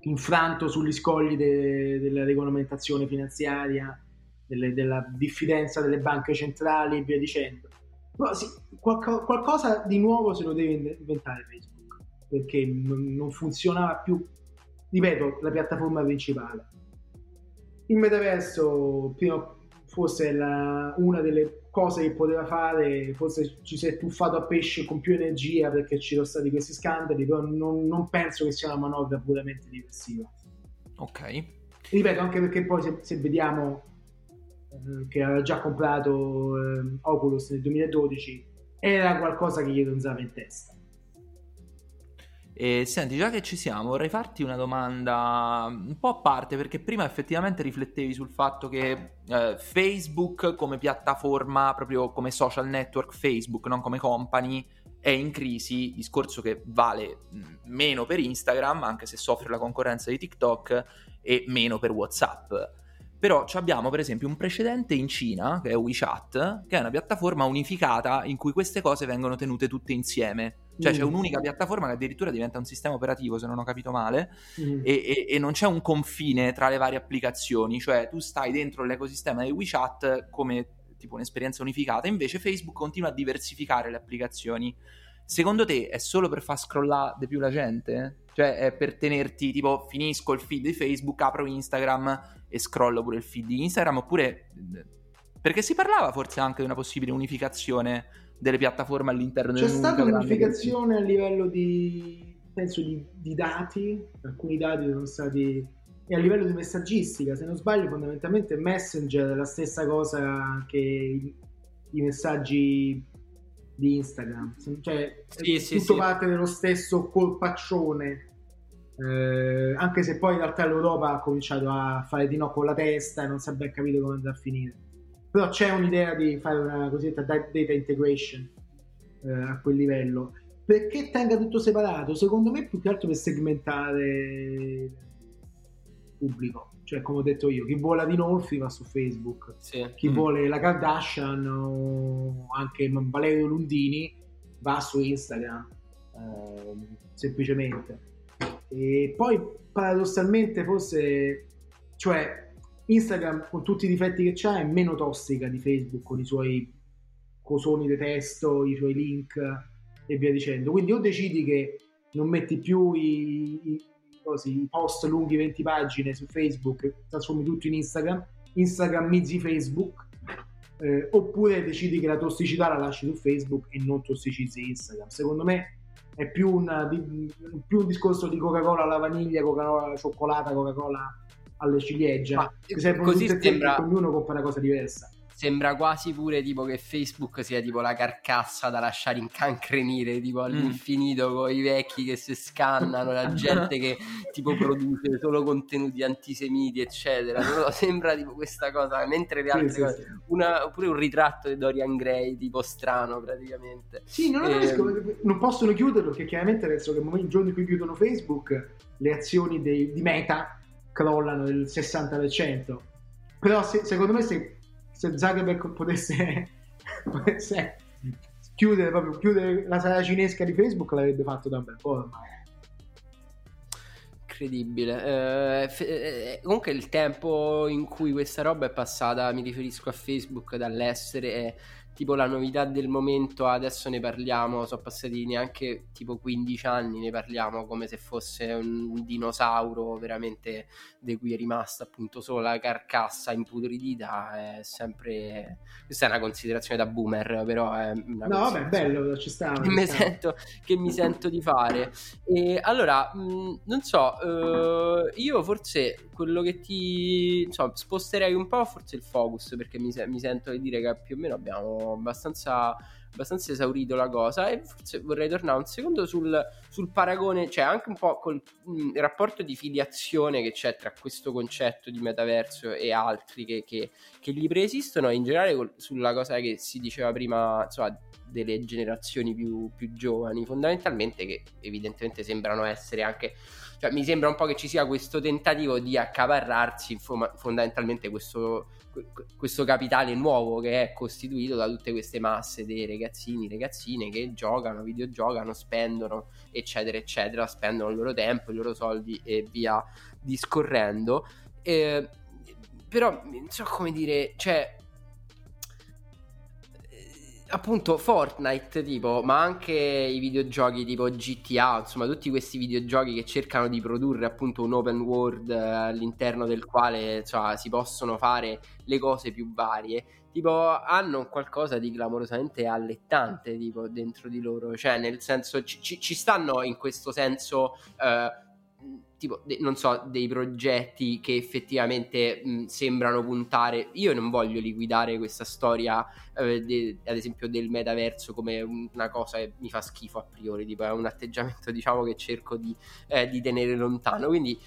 [0.00, 3.98] infranto sugli scogli de- della regolamentazione finanziaria,
[4.46, 7.68] delle- della diffidenza delle banche centrali e via dicendo.
[8.16, 8.46] Però sì,
[8.78, 14.24] qualco- qualcosa di nuovo se lo deve inventare Facebook, perché non funzionava più,
[14.90, 16.66] ripeto, la piattaforma principale.
[17.86, 19.54] Il metaverso, prima
[19.86, 24.84] forse la- una delle cose che poteva fare, forse ci si è tuffato a pesce
[24.84, 28.68] con più energia perché ci sono stati questi scandali, però non, non penso che sia
[28.68, 30.28] una manovra puramente diversiva.
[30.96, 31.44] Ok.
[31.90, 33.82] Ripeto, anche perché poi se, se vediamo
[34.70, 38.44] eh, che aveva già comprato eh, Oculus nel 2012,
[38.80, 40.74] era qualcosa che gli ronzava in testa.
[42.60, 46.80] E senti, già che ci siamo, vorrei farti una domanda un po' a parte, perché
[46.80, 53.68] prima effettivamente riflettevi sul fatto che eh, Facebook come piattaforma, proprio come social network Facebook,
[53.68, 54.66] non come company,
[54.98, 57.26] è in crisi, discorso che vale
[57.66, 60.84] meno per Instagram, anche se soffre la concorrenza di TikTok,
[61.22, 62.52] e meno per WhatsApp.
[63.18, 67.44] Però abbiamo per esempio un precedente in Cina, che è WeChat, che è una piattaforma
[67.44, 70.54] unificata in cui queste cose vengono tenute tutte insieme.
[70.78, 70.94] Cioè mm.
[70.94, 74.80] c'è un'unica piattaforma che addirittura diventa un sistema operativo, se non ho capito male, mm.
[74.84, 77.80] e, e, e, non c'è un confine tra le varie applicazioni.
[77.80, 83.12] Cioè tu stai dentro l'ecosistema di WeChat come tipo un'esperienza unificata, invece Facebook continua a
[83.12, 84.74] diversificare le applicazioni.
[85.24, 88.20] Secondo te è solo per far scrollare di più la gente?
[88.32, 93.16] Cioè è per tenerti tipo finisco il feed di Facebook, apro Instagram e scrollo pure
[93.16, 94.50] il feed di Instagram oppure
[95.40, 98.06] perché si parlava forse anche di una possibile unificazione
[98.38, 104.56] delle piattaforme all'interno del C'è stata un'unificazione a livello di penso di, di, dati, alcuni
[104.56, 105.64] dati sono stati
[106.10, 110.78] e a livello di messaggistica, se non sbaglio fondamentalmente Messenger è la stessa cosa che
[110.78, 111.34] i,
[111.92, 113.04] i messaggi
[113.74, 115.98] di Instagram, cioè sì, tutto sì.
[115.98, 118.26] parte dello stesso colpaccione
[118.98, 122.74] eh, anche se poi in realtà l'Europa ha cominciato a fare di no con la
[122.74, 124.74] testa e non si è ben capito come andrà a finire.
[125.30, 128.48] Però c'è un'idea di fare una cosiddetta data integration
[129.22, 130.32] eh, a quel livello.
[130.64, 132.14] Perché tenga tutto separato?
[132.14, 134.90] Secondo me più che altro per segmentare il
[136.18, 136.72] pubblico.
[136.82, 139.86] Cioè, come ho detto io, chi vuole la Dinolfi va su Facebook, sì.
[139.94, 140.14] chi mm.
[140.14, 144.12] vuole la Kardashian o anche Valerio Lundini
[144.60, 145.68] va su Instagram,
[146.14, 146.74] eh,
[147.12, 148.07] semplicemente
[148.68, 149.40] e poi
[149.72, 151.46] paradossalmente forse,
[151.96, 152.52] cioè
[152.86, 156.72] Instagram con tutti i difetti che c'ha è meno tossica di Facebook con i suoi
[157.42, 159.36] cosoni di testo, i suoi link
[160.06, 160.70] e via dicendo.
[160.70, 161.78] Quindi o decidi che
[162.12, 163.82] non metti più i, i,
[164.22, 170.06] così, i post lunghi 20 pagine su Facebook, trasformi tutto in Instagram, Instagrammizzi Facebook,
[170.80, 175.08] eh, oppure decidi che la tossicità la lasci su Facebook e non tossicizzi Instagram.
[175.08, 175.77] Secondo me
[176.18, 177.32] è più un, di,
[177.64, 181.16] più un discorso di Coca-Cola alla vaniglia, Coca-Cola alla cioccolata, Coca-Cola
[181.58, 182.34] alle ciliegie.
[182.34, 182.52] Ma
[183.04, 183.80] così sembra...
[183.80, 185.08] ognuno compra una cosa diversa
[185.38, 191.30] sembra quasi pure tipo che Facebook sia tipo la carcassa da lasciare incancrenire tipo all'infinito
[191.30, 191.32] mm.
[191.32, 193.98] con i vecchi che si scannano, la gente che
[194.32, 199.80] tipo produce solo contenuti antisemiti eccetera, però sembra tipo questa cosa, mentre le altre sì,
[199.80, 204.02] cose, sì, una, oppure un ritratto di Dorian Gray tipo strano praticamente.
[204.06, 204.50] Sì, non e...
[204.50, 208.70] capisco, ehm, non possono chiuderlo perché chiaramente adesso che il giorno in cui chiudono Facebook
[208.96, 210.58] le azioni dei, di Meta
[210.90, 212.76] crollano del 60%.
[213.38, 214.57] Però se, secondo me se
[214.98, 216.48] se Zuckerberg potesse,
[217.08, 217.76] potesse
[218.56, 222.36] chiudere proprio chiudere la sala cinesca di Facebook l'avrebbe fatto da un bel po' ormai
[224.22, 225.66] incredibile.
[225.68, 230.54] Eh, eh, comunque il tempo in cui questa roba è passata, mi riferisco a Facebook,
[230.56, 231.56] dall'essere
[231.98, 237.10] tipo la novità del momento, adesso ne parliamo, sono passati neanche tipo 15 anni, ne
[237.10, 240.68] parliamo come se fosse un, dinosauro veramente
[241.00, 245.58] di cui è rimasta appunto solo la carcassa impudridita, è sempre...
[245.86, 249.54] Questa è una considerazione da boomer, però è una No, vabbè, bello, ci sta.
[249.54, 251.90] Che, mi sento, che mi sento di fare.
[252.22, 257.42] E allora, mh, non so, uh, io forse quello che ti...
[257.42, 260.94] Insomma, sposterei un po' forse il focus, perché mi, se- mi sento di dire che
[261.02, 262.76] più o meno abbiamo abbastanza,
[263.12, 264.48] abbastanza esaurito la cosa.
[264.48, 268.82] E forse vorrei tornare un secondo sul, sul paragone, cioè anche un po' col mh,
[268.82, 273.90] mm, rapporto di filiazione che c'è tra questo concetto di metaverso e altri che, che,
[274.20, 277.96] che gli preesistono, in generale col, sulla cosa che si diceva prima, insomma,
[278.30, 283.34] delle generazioni più, più giovani, fondamentalmente che evidentemente sembrano essere anche
[283.78, 288.70] cioè, mi sembra un po' che ci sia questo tentativo di accaparrarsi fondamentalmente questo,
[289.36, 294.82] questo capitale nuovo che è costituito da tutte queste masse dei ragazzini, ragazzine che giocano,
[294.82, 299.82] videogiocano, spendono, eccetera, eccetera, spendono il loro tempo, i loro soldi e via
[300.20, 301.26] discorrendo.
[301.62, 302.08] Eh,
[302.88, 304.74] però non so come dire, cioè
[307.50, 313.68] appunto Fortnite tipo, ma anche i videogiochi tipo GTA, insomma tutti questi videogiochi che cercano
[313.68, 318.98] di produrre appunto un open world eh, all'interno del quale cioè, si possono fare le
[318.98, 325.20] cose più varie, tipo hanno qualcosa di clamorosamente allettante tipo dentro di loro, cioè nel
[325.22, 327.76] senso ci, ci stanno in questo senso...
[328.00, 328.46] Eh,
[329.18, 333.88] tipo, de- non so, dei progetti che effettivamente mh, sembrano puntare.
[333.94, 336.06] Io non voglio liquidare questa storia,
[336.36, 340.64] eh, de- ad esempio, del metaverso come una cosa che mi fa schifo a priori,
[340.64, 342.74] tipo è un atteggiamento, diciamo, che cerco di,
[343.08, 344.28] eh, di tenere lontano.
[344.28, 344.58] Quindi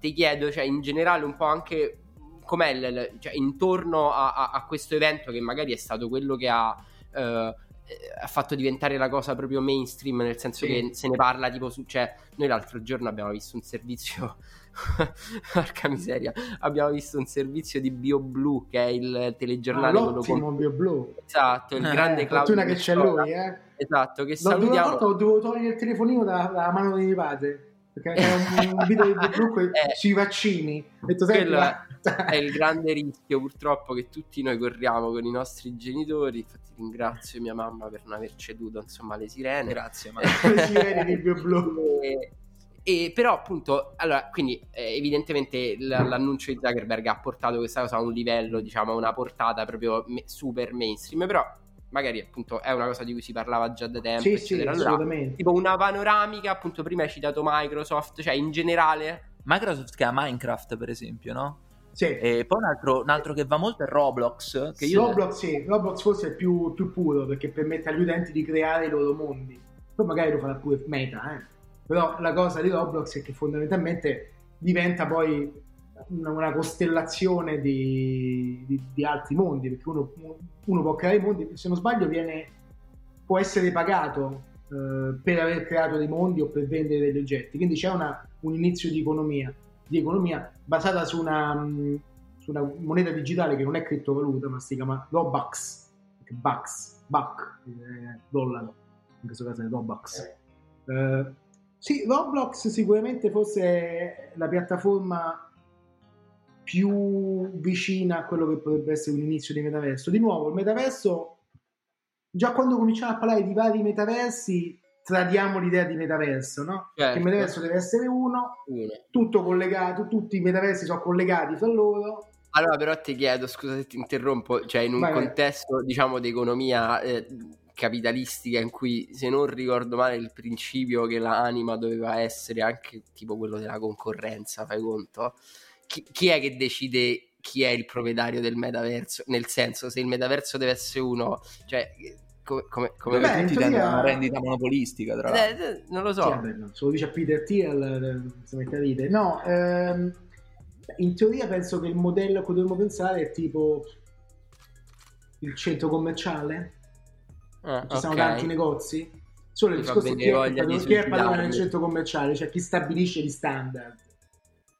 [0.00, 2.00] ti chiedo, cioè, in generale, un po' anche
[2.44, 6.48] com'è l- cioè, intorno a-, a-, a, questo evento che magari è stato quello che
[6.48, 6.76] ha...
[7.14, 7.54] Eh,
[8.22, 10.72] ha fatto diventare la cosa proprio mainstream, nel senso sì.
[10.72, 11.84] che se ne parla tipo su...
[11.84, 14.36] Cioè, noi l'altro giorno abbiamo visto un servizio...
[15.52, 21.14] Porca miseria, abbiamo visto un servizio di BioBlue che è il telegiornale ah, l'ottimo BioBlue.
[21.26, 23.58] Esatto, il eh, grande Claudio fortuna che c'è lui eh.
[23.76, 24.94] Esatto, che L'ho salutiamo.
[24.94, 28.86] ho dovuto togliere il telefonino dalla, dalla mano di mio padre perché era un, un
[28.86, 30.84] video di BioBlue eh, sui vaccini.
[31.00, 31.58] Detto, quello
[32.02, 37.40] è il grande rischio purtroppo che tutti noi corriamo con i nostri genitori infatti ringrazio
[37.40, 39.68] mia mamma per non aver ceduto insomma le sirene.
[39.68, 42.00] Grazie, ma le sirene di blu.
[42.02, 42.32] E,
[42.82, 47.96] e però appunto, allora, quindi eh, evidentemente l- l'annuncio di Zuckerberg ha portato questa cosa
[47.96, 51.44] a un livello, diciamo, a una portata proprio me- super mainstream, però
[51.90, 54.74] magari appunto è una cosa di cui si parlava già da tempo, sì, eccetera.
[54.74, 59.32] Sì, allora, tipo una panoramica, appunto prima hai citato Microsoft, cioè in generale...
[59.44, 61.58] Microsoft che ha Minecraft per esempio, no?
[61.92, 62.06] Sì.
[62.06, 64.72] E poi un altro, un altro, che va molto è Roblox.
[64.74, 65.06] Che io...
[65.06, 68.90] Roblox, sì, Roblox forse è più, più, puro perché permette agli utenti di creare i
[68.90, 69.60] loro mondi.
[69.94, 71.44] Poi magari lo farà pure Meta, eh.
[71.86, 75.52] Però la cosa di Roblox è che fondamentalmente diventa poi
[76.08, 80.12] una, una costellazione di, di, di, altri mondi, perché uno,
[80.64, 82.46] uno, può creare i mondi, se non sbaglio viene,
[83.26, 87.74] può essere pagato eh, per aver creato dei mondi o per vendere degli oggetti, quindi
[87.74, 89.52] c'è una, un inizio di economia
[89.90, 91.96] di economia basata su una, mm,
[92.38, 95.88] su una moneta digitale che non è criptovaluta, ma si chiama Robux,
[96.30, 98.74] Bucks, Buck, eh, dollaro,
[99.20, 100.18] in questo caso è Robux.
[100.20, 100.36] Eh.
[100.94, 101.32] Eh,
[101.76, 105.50] sì, Roblox sicuramente forse è la piattaforma
[106.62, 110.10] più vicina a quello che potrebbe essere un inizio di metaverso.
[110.10, 111.38] Di nuovo, il metaverso,
[112.30, 116.92] già quando cominciamo a parlare di vari metaversi, tradiamo l'idea di metaverso, no?
[116.94, 117.18] Certo.
[117.18, 122.28] il metaverso deve essere uno, uno, tutto collegato, tutti i metaversi sono collegati fra loro.
[122.50, 125.84] Allora, però ti chiedo, scusa se ti interrompo, cioè in un vai, contesto, vai.
[125.84, 127.26] diciamo, di economia eh,
[127.74, 133.02] capitalistica in cui, se non ricordo male, il principio che la anima doveva essere anche
[133.14, 135.34] tipo quello della concorrenza, fai conto?
[135.86, 139.22] Chi, chi è che decide chi è il proprietario del metaverso?
[139.26, 141.90] Nel senso, se il metaverso deve essere uno, cioè
[142.50, 143.88] come, come, come Beh, tutti teoria...
[143.88, 146.22] una rendita monopolistica tra eh, eh, non lo so.
[146.22, 146.70] Sì, vabbè, no.
[146.72, 149.08] se lo dice a Peter Thiel eh, si mette a ridere.
[149.08, 150.12] No ehm,
[150.96, 153.84] in teoria penso che il modello a cui dobbiamo pensare è tipo
[155.40, 156.72] il centro commerciale.
[157.62, 159.10] Ah, ci sono tanti negozi.
[159.52, 162.34] Solo il discorso chi è, chi è padrone del centro commerciale?
[162.34, 163.94] Cioè chi stabilisce gli standard?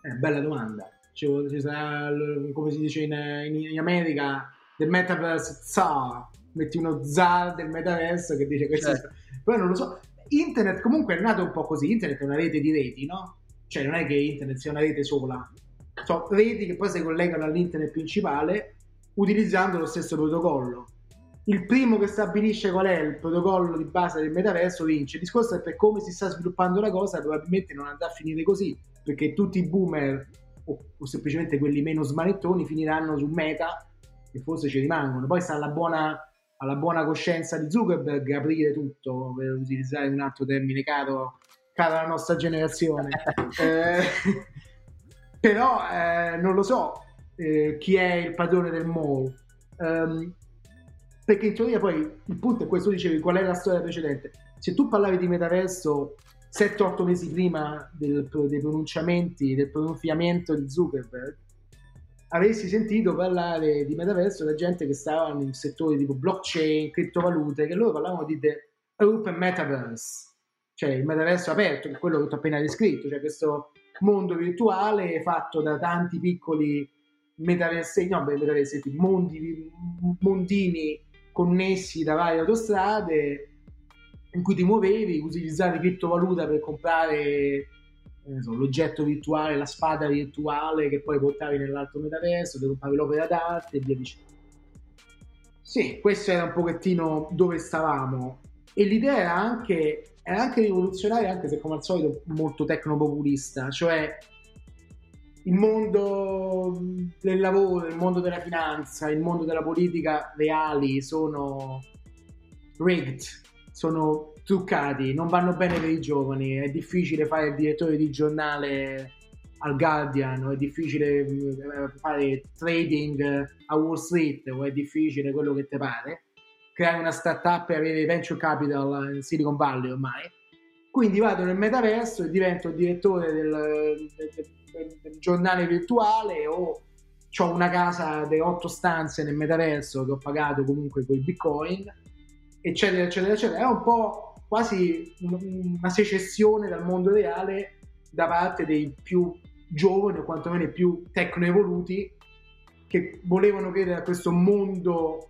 [0.01, 0.91] È bella domanda.
[1.13, 2.11] Ci, ci sarà
[2.53, 8.37] come si dice in, in, in America del metaverse Tsar metti uno zar del metaverso
[8.37, 8.91] che dice questo.
[8.91, 9.11] Certo.
[9.45, 10.01] Poi non lo so.
[10.29, 11.91] Internet comunque è nato un po' così.
[11.91, 13.37] Internet è una rete di reti, no?
[13.67, 15.49] Cioè non è che internet sia una rete sola.
[16.05, 18.77] Sono reti che poi si collegano all'internet principale
[19.15, 20.87] utilizzando lo stesso protocollo.
[21.45, 25.17] Il primo che stabilisce qual è il protocollo di base del metaverso vince.
[25.17, 28.43] Il discorso è per come si sta sviluppando la cosa, probabilmente non andrà a finire
[28.43, 30.29] così, perché tutti i boomer
[30.65, 33.87] o, o semplicemente quelli meno smanettoni finiranno su meta
[34.33, 35.27] e forse ci rimangono.
[35.27, 36.30] Poi sta la buona
[36.63, 41.39] alla buona coscienza di Zuckerberg aprire tutto, per utilizzare un altro termine caro,
[41.73, 43.09] caro alla nostra generazione.
[43.61, 44.03] eh,
[45.41, 47.03] però eh, non lo so
[47.37, 49.35] eh, chi è il padrone del mall.
[49.79, 50.35] Um,
[51.25, 51.95] perché in teoria poi
[52.25, 54.33] il punto è questo, dicevi qual è la storia precedente.
[54.59, 56.17] Se tu parlavi di metaverso
[56.53, 61.37] 7-8 mesi prima del, dei pronunciamenti, del pronunziamento di Zuckerberg,
[62.33, 67.75] avessi sentito parlare di metaverso da gente che stava in settori tipo blockchain, criptovalute, che
[67.75, 70.37] loro parlavano di the open metaverse,
[70.75, 74.35] cioè il metaverso aperto, che è quello che ti ho appena descritto, cioè questo mondo
[74.35, 76.89] virtuale fatto da tanti piccoli
[77.37, 79.71] metaversi, no, metaversi, mondi,
[80.21, 81.01] mondini
[81.33, 83.49] connessi da varie autostrade
[84.33, 87.67] in cui ti muovevi, utilizzavi criptovaluta per comprare
[88.41, 93.77] so, l'oggetto virtuale, la spada virtuale che poi portavi nell'altro metaverso, dove compravi l'opera d'arte
[93.77, 94.29] e via dicendo.
[95.61, 98.41] Sì, questo era un pochettino dove stavamo
[98.75, 104.19] e l'idea era anche, era anche rivoluzionaria, anche se come al solito molto tecnopopulista, cioè
[105.45, 106.79] il mondo
[107.21, 111.81] del lavoro, il mondo della finanza, il mondo della politica reali sono
[112.79, 113.21] rigged,
[113.73, 119.13] sono truccati, non vanno bene per i giovani, è difficile fare il direttore di giornale
[119.63, 125.67] al Guardian è difficile eh, fare trading a Wall Street o è difficile quello che
[125.69, 126.25] ti pare,
[126.75, 130.23] creare una startup e avere venture capital in Silicon Valley ormai.
[130.91, 133.51] Quindi vado nel metaverso e divento direttore del,
[134.17, 136.83] del, del, del giornale virtuale o
[137.39, 141.85] ho una casa di otto stanze nel metaverso che ho pagato comunque con il bitcoin,
[142.61, 143.61] eccetera, eccetera, eccetera.
[143.61, 147.77] È un po' quasi una secessione dal mondo reale
[148.11, 149.33] da parte dei più
[149.69, 152.13] giovani o quantomeno i più tecno-evoluti
[152.89, 155.29] che volevano credere a questo mondo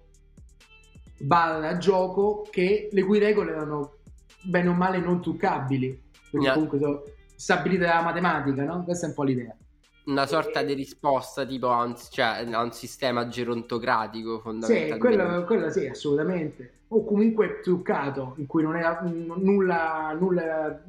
[1.18, 3.98] barra gioco che le cui regole erano
[4.44, 6.54] bene o male non truccabili perché yeah.
[6.54, 7.02] comunque sono
[7.36, 8.84] stabilite dalla matematica no?
[8.84, 9.54] questa è un po' l'idea
[10.04, 14.94] una sorta di risposta tipo a un, cioè, a un sistema gerontocratico fondamentalmente.
[14.94, 16.80] Sì, quello, quello sì, assolutamente.
[16.93, 20.84] O comunque truccato, in cui non era nulla, nulla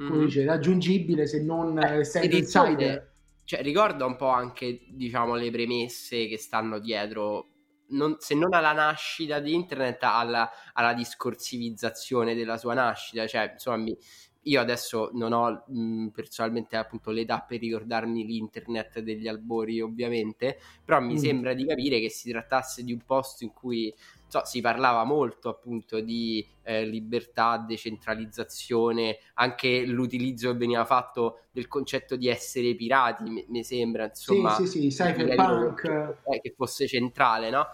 [0.00, 0.24] mm-hmm.
[0.24, 3.12] dice, raggiungibile se non eh, essendo insider.
[3.44, 7.46] Cioè, ricorda un po' anche, diciamo, le premesse che stanno dietro
[7.90, 13.26] non, se non alla nascita di internet, alla, alla, discorsivizzazione della sua nascita.
[13.26, 13.96] Cioè, insomma, mi,
[14.42, 20.98] io adesso non ho mh, personalmente appunto l'età per ricordarmi l'internet degli albori ovviamente però
[21.00, 21.16] mi mm.
[21.16, 23.94] sembra di capire che si trattasse di un posto in cui
[24.30, 31.68] so, si parlava molto appunto di eh, libertà, decentralizzazione, anche l'utilizzo che veniva fatto del
[31.68, 35.84] concetto di essere pirati, mi, mi sembra insomma sì sì sì cyberpunk
[36.24, 37.66] eh, che fosse centrale no?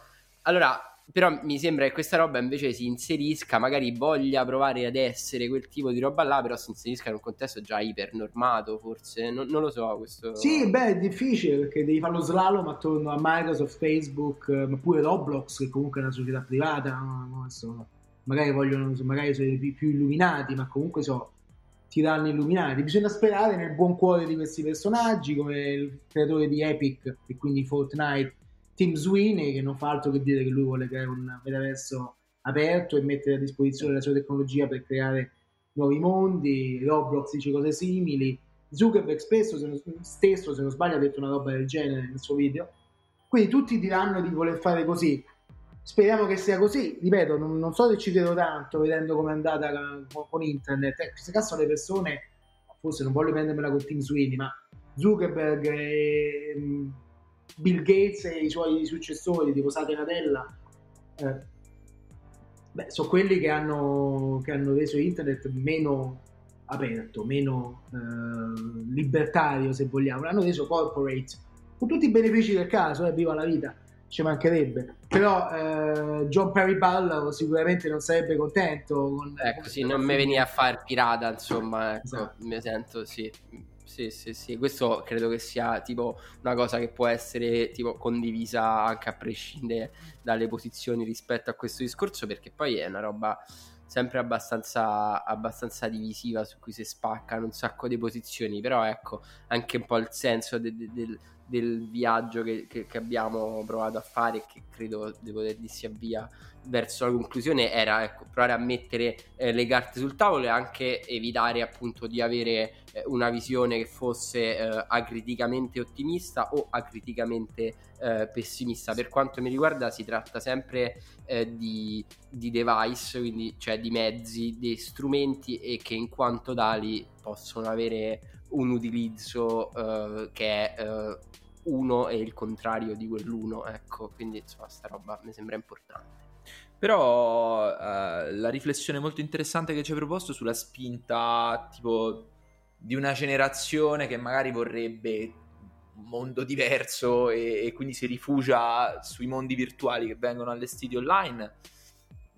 [0.42, 5.48] allora però mi sembra che questa roba invece si inserisca, magari voglia provare ad essere
[5.48, 9.46] quel tipo di roba là, però si inserisca in un contesto già ipernormato, forse, non,
[9.46, 9.96] non lo so.
[9.98, 10.34] Questo...
[10.34, 14.76] Sì, beh, è difficile perché devi fare lo slalom attorno a Microsoft, Facebook, eh, ma
[14.76, 17.00] pure Roblox, che comunque è una società privata?
[17.40, 17.86] Adesso,
[18.24, 21.30] magari vogliono, magari sono i più illuminati, ma comunque so
[21.88, 22.82] tiranni illuminati.
[22.82, 27.64] Bisogna sperare nel buon cuore di questi personaggi, come il creatore di Epic e quindi
[27.64, 28.34] Fortnite
[28.76, 32.96] Tim Sweeney che non fa altro che dire che lui vuole creare un metaverso aperto
[32.96, 35.32] e mettere a disposizione la sua tecnologia per creare
[35.72, 38.38] nuovi mondi, Roblox dice cose simili,
[38.70, 42.20] Zuckerberg spesso, se non, stesso se non sbaglio ha detto una roba del genere nel
[42.20, 42.70] suo video,
[43.28, 45.24] quindi tutti diranno di voler fare così,
[45.82, 49.34] speriamo che sia così, ripeto, non, non so se ci credo tanto vedendo come è
[49.34, 49.70] andata
[50.12, 52.20] con, con internet, eh, queste caso le persone,
[52.80, 54.50] forse non voglio prendermela con Tim Sweeney, ma
[54.94, 56.54] Zuckerberg e
[57.58, 60.56] Bill Gates e i suoi successori, tipo Satya Nadella,
[61.16, 61.36] eh,
[62.72, 66.20] beh, sono quelli che hanno, che hanno, reso internet meno
[66.66, 68.60] aperto, meno eh,
[68.92, 71.36] libertario, se vogliamo, l'hanno reso corporate,
[71.78, 73.74] con tutti i benefici del caso, eh, viva la vita,
[74.08, 74.96] ci mancherebbe.
[75.08, 79.14] Però eh, John Perry Barlow sicuramente non sarebbe contento.
[79.14, 82.44] Con, ecco, sì, non mi veniva a fare pirata, insomma, ecco, esatto.
[82.44, 83.32] mi sento, sì
[83.86, 88.84] sì, sì, sì, questo credo che sia tipo una cosa che può essere tipo condivisa
[88.84, 93.38] anche a prescindere dalle posizioni rispetto a questo discorso, perché poi è una roba
[93.86, 99.76] sempre abbastanza, abbastanza divisiva su cui si spaccano un sacco di posizioni, però ecco anche
[99.76, 104.02] un po' il senso de, de, del, del viaggio che, che, che, abbiamo provato a
[104.02, 106.28] fare e che credo di poter si avvia
[106.66, 111.02] verso la conclusione era ecco, provare a mettere eh, le carte sul tavolo e anche
[111.06, 118.28] evitare appunto di avere eh, una visione che fosse eh, acriticamente ottimista o acriticamente eh,
[118.32, 118.94] pessimista.
[118.94, 124.56] Per quanto mi riguarda si tratta sempre eh, di, di, device, quindi cioè di mezzi,
[124.58, 130.84] di strumenti e che in quanto tali possono avere un utilizzo eh, che è
[131.66, 136.15] uno e il contrario di quell'uno, ecco, quindi insomma sta roba mi sembra importante.
[136.78, 142.28] Però uh, la riflessione molto interessante che ci hai proposto sulla spinta tipo
[142.76, 145.32] di una generazione che magari vorrebbe
[145.94, 151.54] un mondo diverso e, e quindi si rifugia sui mondi virtuali che vengono allestiti online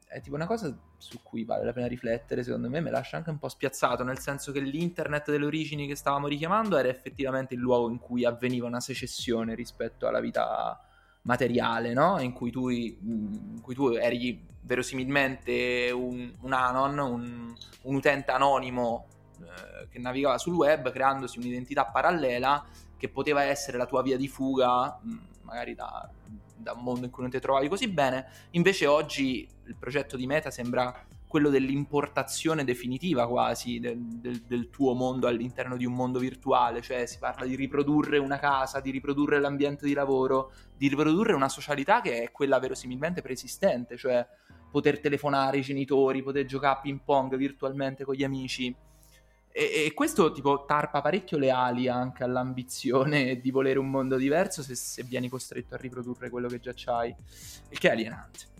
[0.08, 3.30] è tipo una cosa su cui vale la pena riflettere, secondo me, mi lascia anche
[3.30, 7.60] un po' spiazzato, nel senso che l'internet delle origini che stavamo richiamando era effettivamente il
[7.60, 10.80] luogo in cui avveniva una secessione rispetto alla vita
[11.28, 12.18] materiale, no?
[12.20, 19.06] In cui tu, in cui tu eri verosimilmente un, un anon, un, un, utente anonimo
[19.40, 22.64] eh, che navigava sul web creandosi un'identità parallela
[22.96, 26.10] che poteva essere la tua via di fuga, mh, magari da,
[26.56, 28.26] da, un mondo in cui non ti trovavi così bene.
[28.52, 34.94] Invece oggi il progetto di Meta sembra quello dell'importazione definitiva quasi del, del, del, tuo
[34.94, 39.38] mondo all'interno di un mondo virtuale, cioè si parla di riprodurre una casa, di riprodurre
[39.38, 44.26] l'ambiente di lavoro, di riprodurre una socialità che è quella verosimilmente preesistente, cioè
[44.70, 48.74] poter telefonare ai genitori, poter giocare a ping pong virtualmente con gli amici.
[49.50, 54.62] E, e questo tipo tarpa parecchio le ali anche all'ambizione di volere un mondo diverso
[54.62, 57.14] se, se vieni costretto a riprodurre quello che già c'hai,
[57.68, 58.57] che è alienante.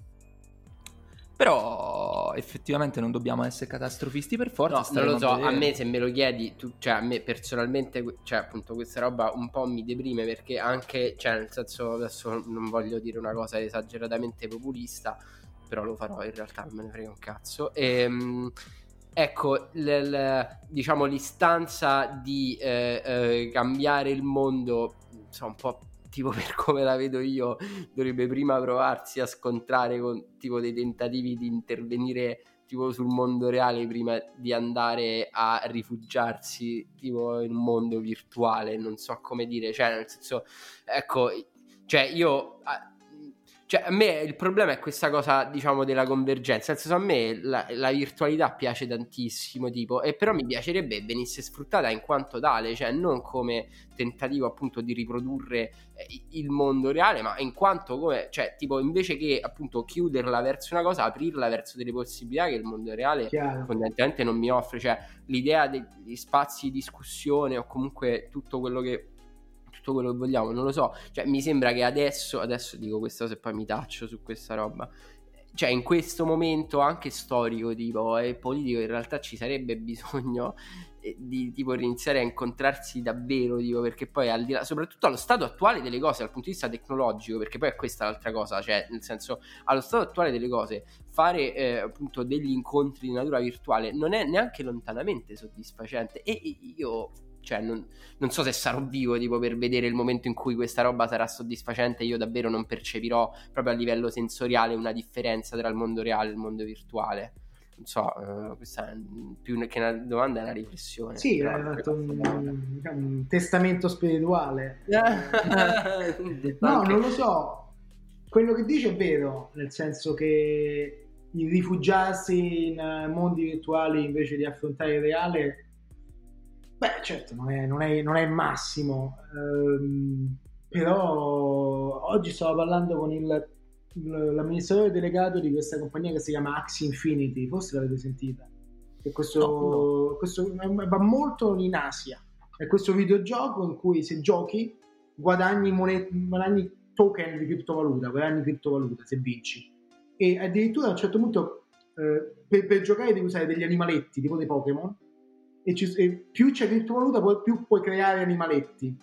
[1.39, 4.91] Però effettivamente non dobbiamo essere catastrofisti per forza.
[4.93, 7.20] No, non lo so, a, a me se me lo chiedi, tu, cioè a me
[7.20, 12.43] personalmente, cioè appunto questa roba un po' mi deprime perché anche, cioè nel senso adesso
[12.45, 15.16] non voglio dire una cosa esageratamente populista,
[15.68, 17.72] però lo farò in realtà, non me ne frega un cazzo.
[17.72, 18.53] E, ehm,
[19.12, 24.97] ecco, l, l, diciamo l'istanza di eh, eh, cambiare il mondo,
[25.28, 27.56] so, un po' tipo per come la vedo io,
[27.92, 33.86] dovrebbe prima provarsi a scontrare con tipo dei tentativi di intervenire tipo sul mondo reale
[33.86, 39.94] prima di andare a rifugiarsi tipo in un mondo virtuale, non so come dire, cioè
[39.94, 40.44] nel senso,
[40.84, 41.30] ecco,
[41.86, 42.61] cioè io
[43.69, 46.73] cioè, a me il problema è questa cosa, diciamo, della convergenza.
[46.73, 51.43] Nel senso, a me la, la, virtualità piace tantissimo, tipo, e però mi piacerebbe venisse
[51.43, 57.21] sfruttata in quanto tale, cioè non come tentativo appunto di riprodurre eh, il mondo reale,
[57.21, 61.77] ma in quanto come, cioè, tipo, invece che appunto chiuderla verso una cosa, aprirla verso
[61.77, 63.66] delle possibilità che il mondo reale Chiaro.
[63.66, 64.81] fondamentalmente non mi offre.
[64.81, 69.09] Cioè, l'idea degli spazi di discussione o comunque tutto quello che
[69.89, 70.95] tutto quello che vogliamo, non lo so.
[71.12, 74.55] Cioè, mi sembra che adesso, adesso dico questa cosa e poi mi taccio su questa
[74.55, 74.89] roba.
[75.55, 80.55] Cioè, in questo momento anche storico, tipo, e politico, in realtà ci sarebbe bisogno
[81.01, 85.16] eh, di tipo iniziare a incontrarsi davvero, tipo, perché poi al di là, soprattutto allo
[85.16, 88.61] stato attuale delle cose, dal punto di vista tecnologico, perché poi è questa l'altra cosa,
[88.61, 93.41] cioè, nel senso, allo stato attuale delle cose, fare eh, appunto degli incontri di natura
[93.41, 96.22] virtuale non è neanche lontanamente soddisfacente.
[96.22, 96.32] E
[96.76, 97.11] io
[97.49, 97.82] cioè, non,
[98.18, 101.26] non, so se sarò vivo tipo, per vedere il momento in cui questa roba sarà
[101.26, 102.05] soddisfacente.
[102.05, 106.32] Io davvero non percepirò proprio a livello sensoriale una differenza tra il mondo reale e
[106.32, 107.32] il mondo virtuale.
[107.76, 108.96] Non so, uh, questa è
[109.40, 111.16] più che una domanda, è una riflessione.
[111.16, 112.20] Sì, hai fatto un,
[112.84, 114.80] un, testamento spirituale.
[116.61, 117.72] no, non lo so.
[118.28, 124.44] Quello che dice è vero, nel senso che il rifugiarsi in mondi virtuali invece di
[124.44, 125.68] affrontare il reale
[126.79, 130.37] Beh, certo, non è, non è, non è il massimo, ehm,
[130.68, 133.49] però oggi stavo parlando con il,
[134.05, 138.49] l'amministratore delegato di questa compagnia che si chiama Axie Infinity, forse l'avete sentita,
[139.03, 140.16] che questo, no, no.
[140.18, 142.22] questo va molto in Asia,
[142.57, 144.79] è questo videogioco in cui se giochi
[145.16, 149.68] guadagni, monete, guadagni token di criptovaluta, guadagni criptovaluta se vinci.
[150.16, 151.64] E addirittura a un certo punto
[151.97, 154.95] eh, per, per giocare devi usare degli animaletti tipo dei Pokémon
[155.62, 158.96] e, ci, e più c'è criptovaluta più puoi creare animaletti.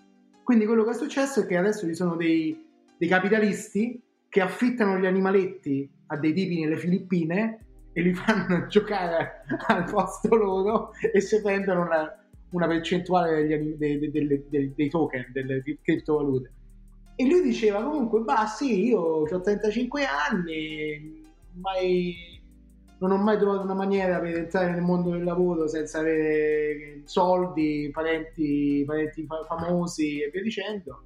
[0.43, 2.65] Quindi quello che è successo è che adesso ci sono dei,
[2.97, 7.59] dei capitalisti che affittano gli animaletti a dei tipi nelle Filippine
[7.93, 13.97] e li fanno giocare al posto loro e si prendono una, una percentuale degli, dei,
[13.97, 16.53] dei, dei, dei, token, delle criptovalute.
[17.15, 21.21] E lui diceva comunque, bah sì, io ho 35 anni,
[21.53, 22.34] mai
[22.99, 27.89] non ho mai trovato una maniera per entrare nel mondo del lavoro senza avere soldi,
[27.91, 31.03] parenti, parenti famosi e via dicendo.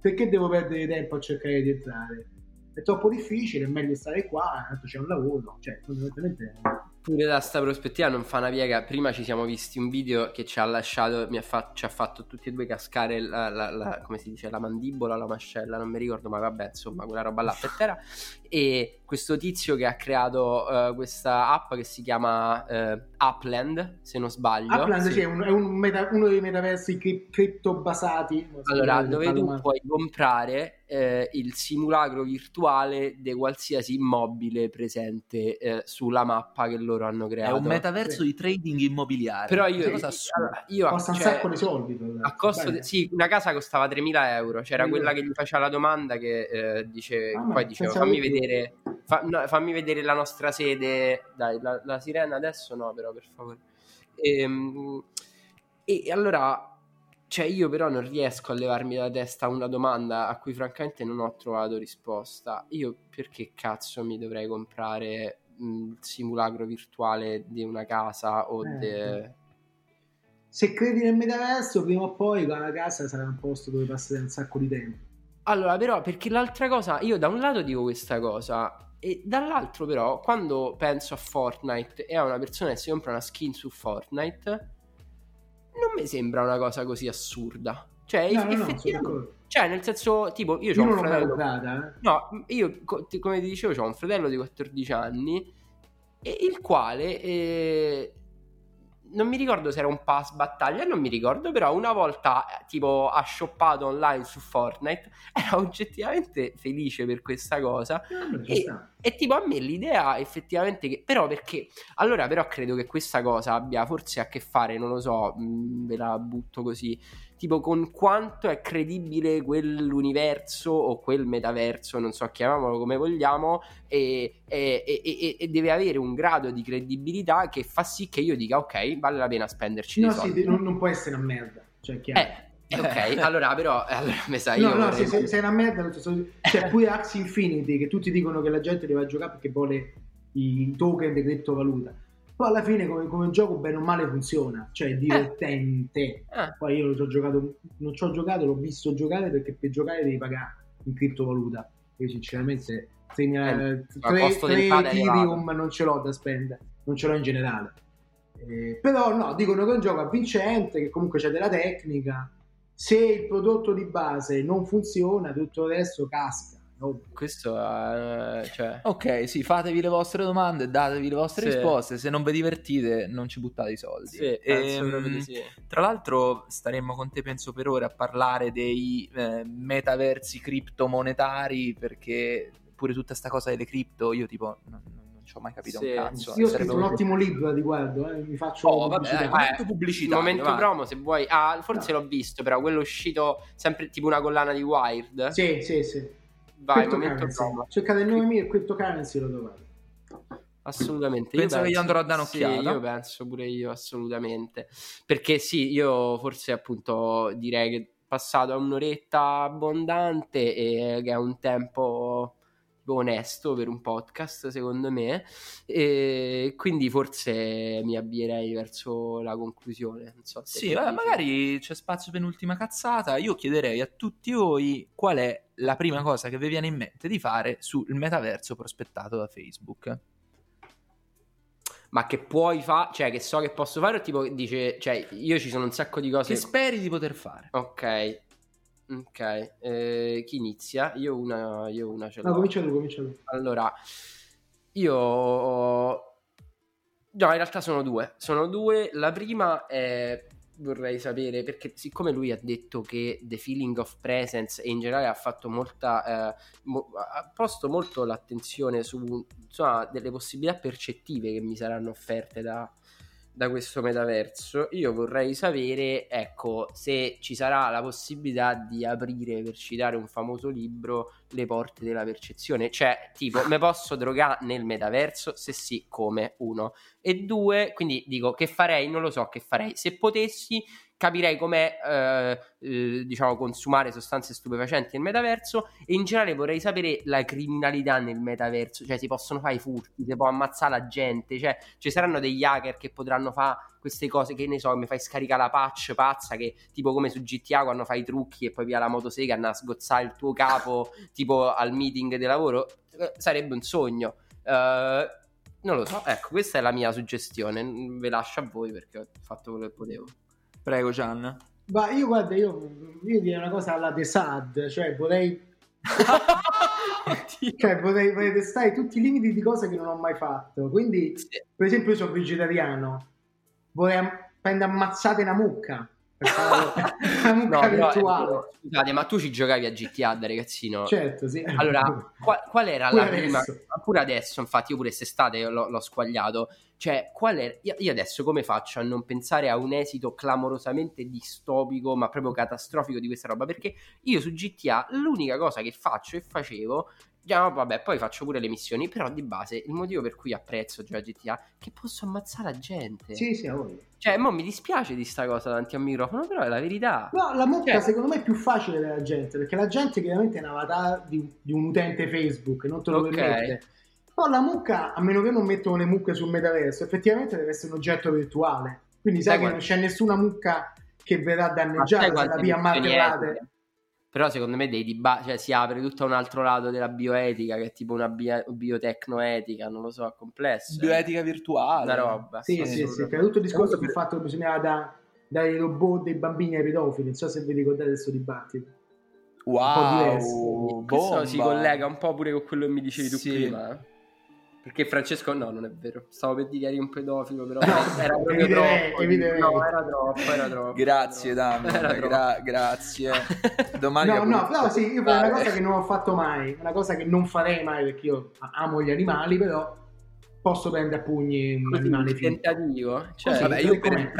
[0.00, 2.26] Perché devo perdere tempo a cercare di entrare?
[2.72, 5.56] È troppo difficile, è meglio stare qua, tanto c'è un lavoro.
[5.60, 6.60] Cioè, fondamentalmente
[7.06, 8.82] pure da sta prospettiva non fa una piega.
[8.82, 12.26] Prima ci siamo visti un video che ci ha lasciato, ha fatto, ci ha fatto
[12.26, 15.88] tutti e due cascare la, la, la, come si dice, la mandibola, la mascella, non
[15.88, 17.96] mi ricordo, ma vabbè, insomma, quella roba là per terra.
[18.48, 24.20] E questo tizio che ha creato uh, questa app che si chiama uh, Upland, se
[24.20, 24.72] non sbaglio.
[24.72, 25.18] Upland sì.
[25.18, 28.48] è, un, è un meta, uno dei metaversi cripto basati.
[28.70, 36.24] Allora, dove tu puoi comprare eh, il simulacro virtuale di qualsiasi immobile presente eh, sulla
[36.24, 37.56] mappa che loro hanno creato.
[37.56, 38.26] È un metaverso sì.
[38.26, 39.48] di trading immobiliare.
[39.48, 39.98] Però io, io,
[40.68, 41.98] io costa un cioè, sacco di soldi.
[42.22, 44.60] A costo de, sì, una casa costava 3.000 euro.
[44.62, 48.20] C'era sì, quella che gli faceva la domanda che eh, dice, ah, poi diceva fammi
[48.20, 51.24] vedere, fa, no, fammi vedere la nostra sede.
[51.34, 53.58] Dai, la, la, sirena adesso no, però per favore.
[54.14, 55.02] E, ehm,
[55.84, 56.75] e allora
[57.28, 61.18] cioè, io però non riesco a levarmi da testa una domanda a cui francamente non
[61.18, 62.64] ho trovato risposta.
[62.70, 69.34] Io perché cazzo mi dovrei comprare il simulacro virtuale di una casa o eh, de...
[70.48, 74.28] Se credi nel metaverso, prima o poi la casa sarà un posto dove passare un
[74.28, 75.04] sacco di tempo.
[75.44, 80.20] Allora, però, perché l'altra cosa, io da un lato dico questa cosa, e dall'altro però,
[80.20, 84.75] quando penso a Fortnite e a una persona che si compra una skin su Fortnite
[85.80, 87.88] non mi sembra una cosa così assurda.
[88.04, 89.08] Cioè, no, effettivamente...
[89.08, 91.26] No, cioè, nel senso, tipo, io, io ho un fratello...
[91.28, 91.92] Comprata, eh?
[92.00, 95.52] No, io, come ti dicevo, ho un fratello di 14 anni
[96.22, 97.20] e il quale...
[97.20, 98.12] Eh,
[99.12, 102.64] non mi ricordo se era un pass battaglia, non mi ricordo, però una volta eh,
[102.66, 108.02] tipo ha shoppato online su Fortnite, era oggettivamente felice per questa cosa.
[108.02, 108.64] Ah, ci E,
[109.00, 113.54] e tipo a me l'idea effettivamente che però perché allora però credo che questa cosa
[113.54, 116.98] abbia forse a che fare, non lo so, mh, ve la butto così,
[117.36, 124.40] tipo con quanto è credibile quell'universo o quel metaverso, non so, chiamiamolo come vogliamo, e,
[124.48, 128.58] e- e- e- deve avere un grado di credibilità che fa sì che io dica
[128.58, 131.62] ok, vale la pena spenderci No, sì, non, non può essere una merda.
[131.80, 132.20] Cioè, chiaro.
[132.68, 135.40] Eh, ok, allora però allora, mi sa, No, io no, vorrei- se, se- se è
[135.40, 139.32] una merda, so- cioè pure Axie Infinity, che tutti dicono che la gente deve giocare
[139.32, 139.92] perché vuole
[140.32, 141.94] i token di criptovaluta.
[142.36, 146.24] Poi alla fine come, come gioco bene o male funziona, cioè è divertente.
[146.28, 149.54] Ah, Poi io non ci ho giocato, non ci ho giocato, l'ho visto giocare perché
[149.54, 151.66] per giocare devi pagare in criptovaluta.
[151.96, 157.06] Io sinceramente tre, Eh, a tre, tre Ethereum non ce l'ho da spendere, non ce
[157.06, 157.72] l'ho in generale.
[158.46, 162.30] Eh, però no, dicono che è un gioco avvincente, che comunque c'è della tecnica.
[162.74, 166.55] Se il prodotto di base non funziona, tutto il resto casca.
[166.78, 167.00] No?
[167.12, 168.48] questo è...
[168.52, 168.80] Cioè...
[168.82, 171.56] Ok, sì, fatevi le vostre domande, datevi le vostre Sì.
[171.56, 171.98] risposte.
[171.98, 174.08] Se non vi divertite, non ci buttate i soldi.
[174.08, 175.40] Sì, penso Ehm, sì.
[175.66, 181.74] Tra l'altro, staremmo con te, penso, per ore a parlare dei eh, metaversi criptomonetari.
[181.78, 185.78] Perché pure tutta sta cosa delle cripto, io tipo non, non- ci ho mai capito
[185.80, 185.88] Sì.
[185.88, 186.34] un cazzo.
[186.36, 189.18] Io ho scritto un ottimo libro riguardo, eh, mi faccio Oh, vabbè, pubblicità.
[189.18, 190.56] dai, momento pubblicitario, momento vai.
[190.56, 191.26] promo se vuoi.
[191.28, 195.28] Ah, forse l'ho visto, però quello uscito sempre tipo una collana di Wired.
[195.30, 196.08] Sì, sì, sì.
[196.58, 197.66] Vai, momento promo.
[197.68, 199.64] Cercate il nome mio e Cryptocurrency lo trovate.
[200.62, 201.36] Assolutamente.
[201.36, 202.70] Penso io che gli andrò a dare sì, un'occhiata.
[202.70, 204.68] io penso pure io, assolutamente.
[205.04, 211.16] Perché sì, io forse appunto direi che è passato a un'oretta abbondante e che è
[211.16, 212.35] un tempo
[212.94, 215.24] onesto per un podcast, secondo me.
[215.66, 220.12] E quindi forse mi avvierei verso la conclusione.
[220.14, 223.16] Non so Sì, vabbè, magari c'è spazio per un'ultima cazzata.
[223.16, 227.08] Io chiederei a tutti voi qual è la prima cosa che vi viene in mente
[227.08, 229.98] di fare sul metaverso prospettato da Facebook.
[231.90, 235.38] Ma che puoi fare, cioè che so che posso fare o tipo dice, cioè io
[235.38, 236.34] ci sono un sacco di cose.
[236.34, 237.48] Che speri di poter fare?
[237.52, 238.22] Ok,
[238.88, 239.54] ok.
[239.58, 240.92] Eh, chi inizia?
[240.96, 242.28] Io una, io una ce l'ho.
[242.28, 243.16] No, comincia tu, comincia tu.
[243.24, 243.72] Allora,
[244.72, 244.94] io...
[247.10, 248.14] No, in realtà sono due.
[248.16, 248.90] Sono due.
[248.92, 250.26] La prima è...
[250.58, 255.06] Vorrei sapere, perché siccome lui ha detto che The Feeling of Presence e in generale
[255.06, 256.30] ha fatto molta...
[256.30, 262.40] eh, mo- ha posto molto l'attenzione su insomma, delle possibilità percettive che mi saranno offerte
[262.40, 262.72] da,
[263.36, 269.54] da questo metaverso, io vorrei sapere, ecco, se ci sarà la possibilità di aprire, per
[269.54, 272.70] citare un famoso libro, le porte della percezione.
[272.70, 275.36] Cioè, tipo, me posso drogare nel metaverso?
[275.36, 276.34] Se sì, come?
[276.38, 276.72] Uno.
[277.00, 278.88] E due, quindi dico, che farei?
[278.88, 279.76] Non lo so che farei.
[279.76, 280.64] Se potessi,
[280.96, 287.02] capirei com'è, eh, eh, diciamo, consumare sostanze stupefacenti nel metaverso e in generale vorrei sapere
[287.04, 288.84] la criminalità nel metaverso.
[288.84, 292.42] Cioè, si possono fare i furti, si può ammazzare la gente, cioè, ci saranno degli
[292.42, 293.56] hacker che potranno fare
[293.86, 297.22] queste cose che ne so, mi fai scaricare la patch pazza che tipo come su
[297.22, 300.32] GTA quando fai i trucchi e poi via la motosega andare a sgozzare il tuo
[300.32, 302.66] capo tipo al meeting di lavoro,
[302.98, 304.16] eh, sarebbe un sogno.
[304.42, 305.06] Eh,
[305.62, 307.64] non lo so, ecco, questa è la mia suggestione.
[307.98, 310.04] Ve lascio a voi perché ho fatto quello che potevo.
[310.62, 311.36] Prego, Gian.
[311.66, 312.70] Ma io guarda, io,
[313.04, 315.40] io direi una cosa alla The Sad, cioè vorrei,
[317.56, 320.68] cioè, vorrei, vorrei testare tutti i limiti di cose che non ho mai fatto.
[320.70, 321.28] Quindi, Sì.
[321.54, 323.06] per esempio, io sono vegetariano,
[323.76, 324.08] vorrei
[324.40, 325.88] prendere ammazzate una mucca.
[327.20, 328.38] Una No, mucca però, virtuale.
[328.38, 330.86] eh, scusate, ma tu ci giocavi a GTA da ragazzino?
[330.86, 331.42] Certo, sì.
[331.56, 331.82] Allora,
[332.18, 333.38] qual, qual era Pure la prima?
[333.38, 333.64] adesso.
[333.84, 336.48] Pure adesso, infatti, io pure quest'estate l'ho, l'ho squagliato.
[336.78, 337.60] Cioè, qual è?
[337.62, 342.32] Io, io adesso come faccio a non pensare a un esito clamorosamente distopico, ma proprio
[342.32, 343.44] catastrofico di questa roba?
[343.44, 346.90] Perché io su GTA l'unica cosa che faccio e facevo.
[347.26, 348.88] Già, vabbè, poi faccio pure le missioni.
[348.88, 352.58] Però di base il motivo per cui apprezzo già GTA è che posso ammazzare la
[352.58, 353.16] gente.
[353.16, 353.82] Sì, sì, a voglia.
[353.98, 357.10] Cioè, mo mi dispiace di sta cosa davanti a un microfono, però è la verità.
[357.12, 360.38] No, la mucca Cioè- secondo me è più facile della gente, perché la gente chiaramente
[360.38, 363.14] è un avatar di, di un utente Facebook, non te lo Ok.
[363.16, 363.62] permette.
[364.14, 367.72] Però la mucca, a meno che non mettono le mucche sul metaverso, effettivamente deve essere
[367.72, 368.82] un oggetto virtuale.
[369.02, 370.72] Quindi sai Sai che quanti- non c'è nessuna mucca
[371.02, 373.46] che verrà danneggiata quante via martellate.
[374.16, 377.64] Però secondo me dei diba- cioè, si apre tutto un altro lato della bioetica che
[377.64, 380.72] è tipo una bio- biotecnoetica, non lo so, è complesso.
[380.72, 380.86] eh.
[380.86, 381.84] Bioetica virtuale.
[381.92, 382.42] Una roba.
[382.42, 384.94] Sì, sì, sì, che era tutto il discorso Comunque- sul fatto che bisognava da-
[385.28, 387.08] dare i robot dei bambini ai pedofili.
[387.08, 388.70] Non so se vi ricordate questo dibattito.
[389.44, 393.30] Wow, Questo si collega un po' pure con quello che mi dicevi tu Sì.
[393.32, 393.70] prima.
[393.70, 393.78] eh.
[394.66, 396.06] Perché Francesco, no, non è vero.
[396.08, 399.00] Stavo per dire eri un pedofilo, però No, era proprio troppo.
[399.00, 399.38] evidente.
[399.38, 400.72] No, era troppo, era troppo.
[400.72, 403.12] Grazie Era gra- grazie.
[403.78, 406.96] Domani No, no, però sì, io una cosa che non ho fatto mai, una cosa
[406.96, 409.72] che non farei mai perché io amo gli animali, però
[410.42, 412.40] posso prendere a pugni un Così, animale il finto.
[412.40, 413.06] tentativo.
[413.14, 414.12] Cioè, Così, Vabbè, io per com'è.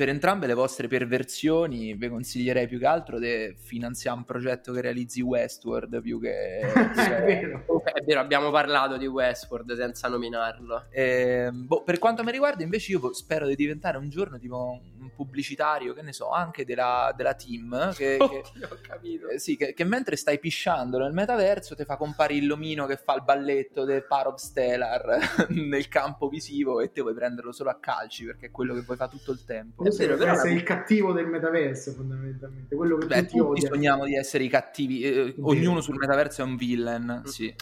[0.00, 4.80] per entrambe le vostre perversioni vi consiglierei più che altro di finanziare un progetto che
[4.80, 6.60] realizzi Westworld più che...
[6.62, 7.64] è vero.
[7.82, 10.86] È vero, abbiamo parlato di Westworld senza nominarlo.
[10.90, 15.10] Ehm, boh, per quanto mi riguarda, invece, io spero di diventare un giorno tipo un
[15.14, 17.92] pubblicitario, che ne so, anche della, della team.
[17.94, 19.28] Che, che- Oddio, ho capito.
[19.28, 23.14] eh, sì, che, che mentre stai pisciando nel metaverso ti fa comparire l'omino che fa
[23.14, 28.24] il balletto del Parov Stellar nel campo visivo e te vuoi prenderlo solo a calci
[28.24, 29.82] perché è quello che vuoi fare tutto il tempo.
[29.82, 33.60] Questo vero, però essere la- il cattivo del metaverso, fondamentalmente, quello che Beh, tutti tutti
[33.66, 37.54] sogniamo di essere i cattivi, eh, ognuno sul metaverso è un villain, sì.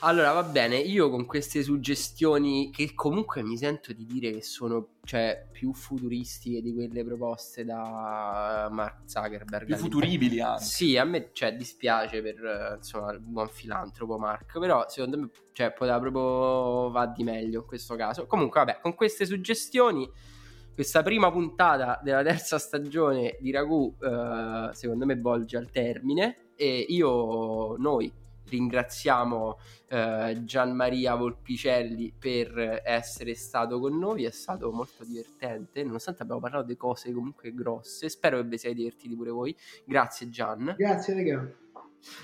[0.00, 4.96] Allora, va bene, io con queste suggestioni che comunque mi sento di dire che sono
[5.04, 9.64] cioè, più futuristiche di quelle proposte da Mark Zuckerberg.
[9.64, 10.62] Più futuribili anche.
[10.62, 15.72] Sì, a me cioè, dispiace per insomma, il buon filantropo Mark, però secondo me cioè,
[15.72, 18.26] poteva proprio va di meglio in questo caso.
[18.26, 20.08] Comunque, vabbè, con queste suggestioni,
[20.74, 26.84] questa prima puntata della terza stagione di Ragù, eh, secondo me, volge al termine e
[26.88, 29.58] io, noi ringraziamo
[29.88, 36.66] eh, Gianmaria Volpicelli per essere stato con noi, è stato molto divertente, nonostante abbiamo parlato
[36.66, 40.74] di cose comunque grosse, spero che vi siate divertiti pure voi, grazie Gian.
[40.76, 41.64] Grazie, raga.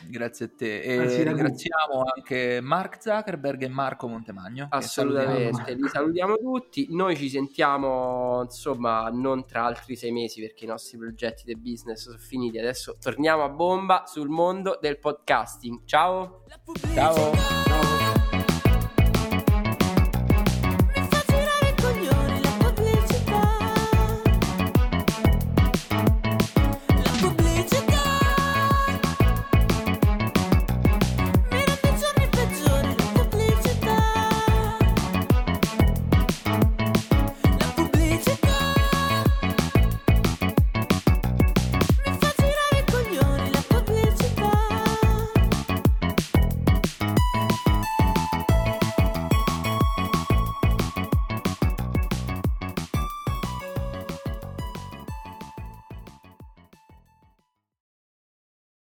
[0.08, 0.80] Grazie a te.
[0.80, 1.36] E Anzi, Ragù.
[1.36, 4.66] ringraziamo anche Mark Zuckerberg e Marco Montemagno.
[4.70, 5.80] Assolutamente, salutiamo.
[5.80, 6.86] li salutiamo tutti.
[6.90, 12.02] Noi ci sentiamo insomma non tra altri sei mesi perché i nostri progetti di business
[12.02, 12.58] sono finiti.
[12.58, 15.82] Adesso torniamo a bomba sul mondo del podcasting.
[15.84, 16.44] Ciao!
[16.94, 17.32] Ciao.
[17.34, 18.11] Ciao.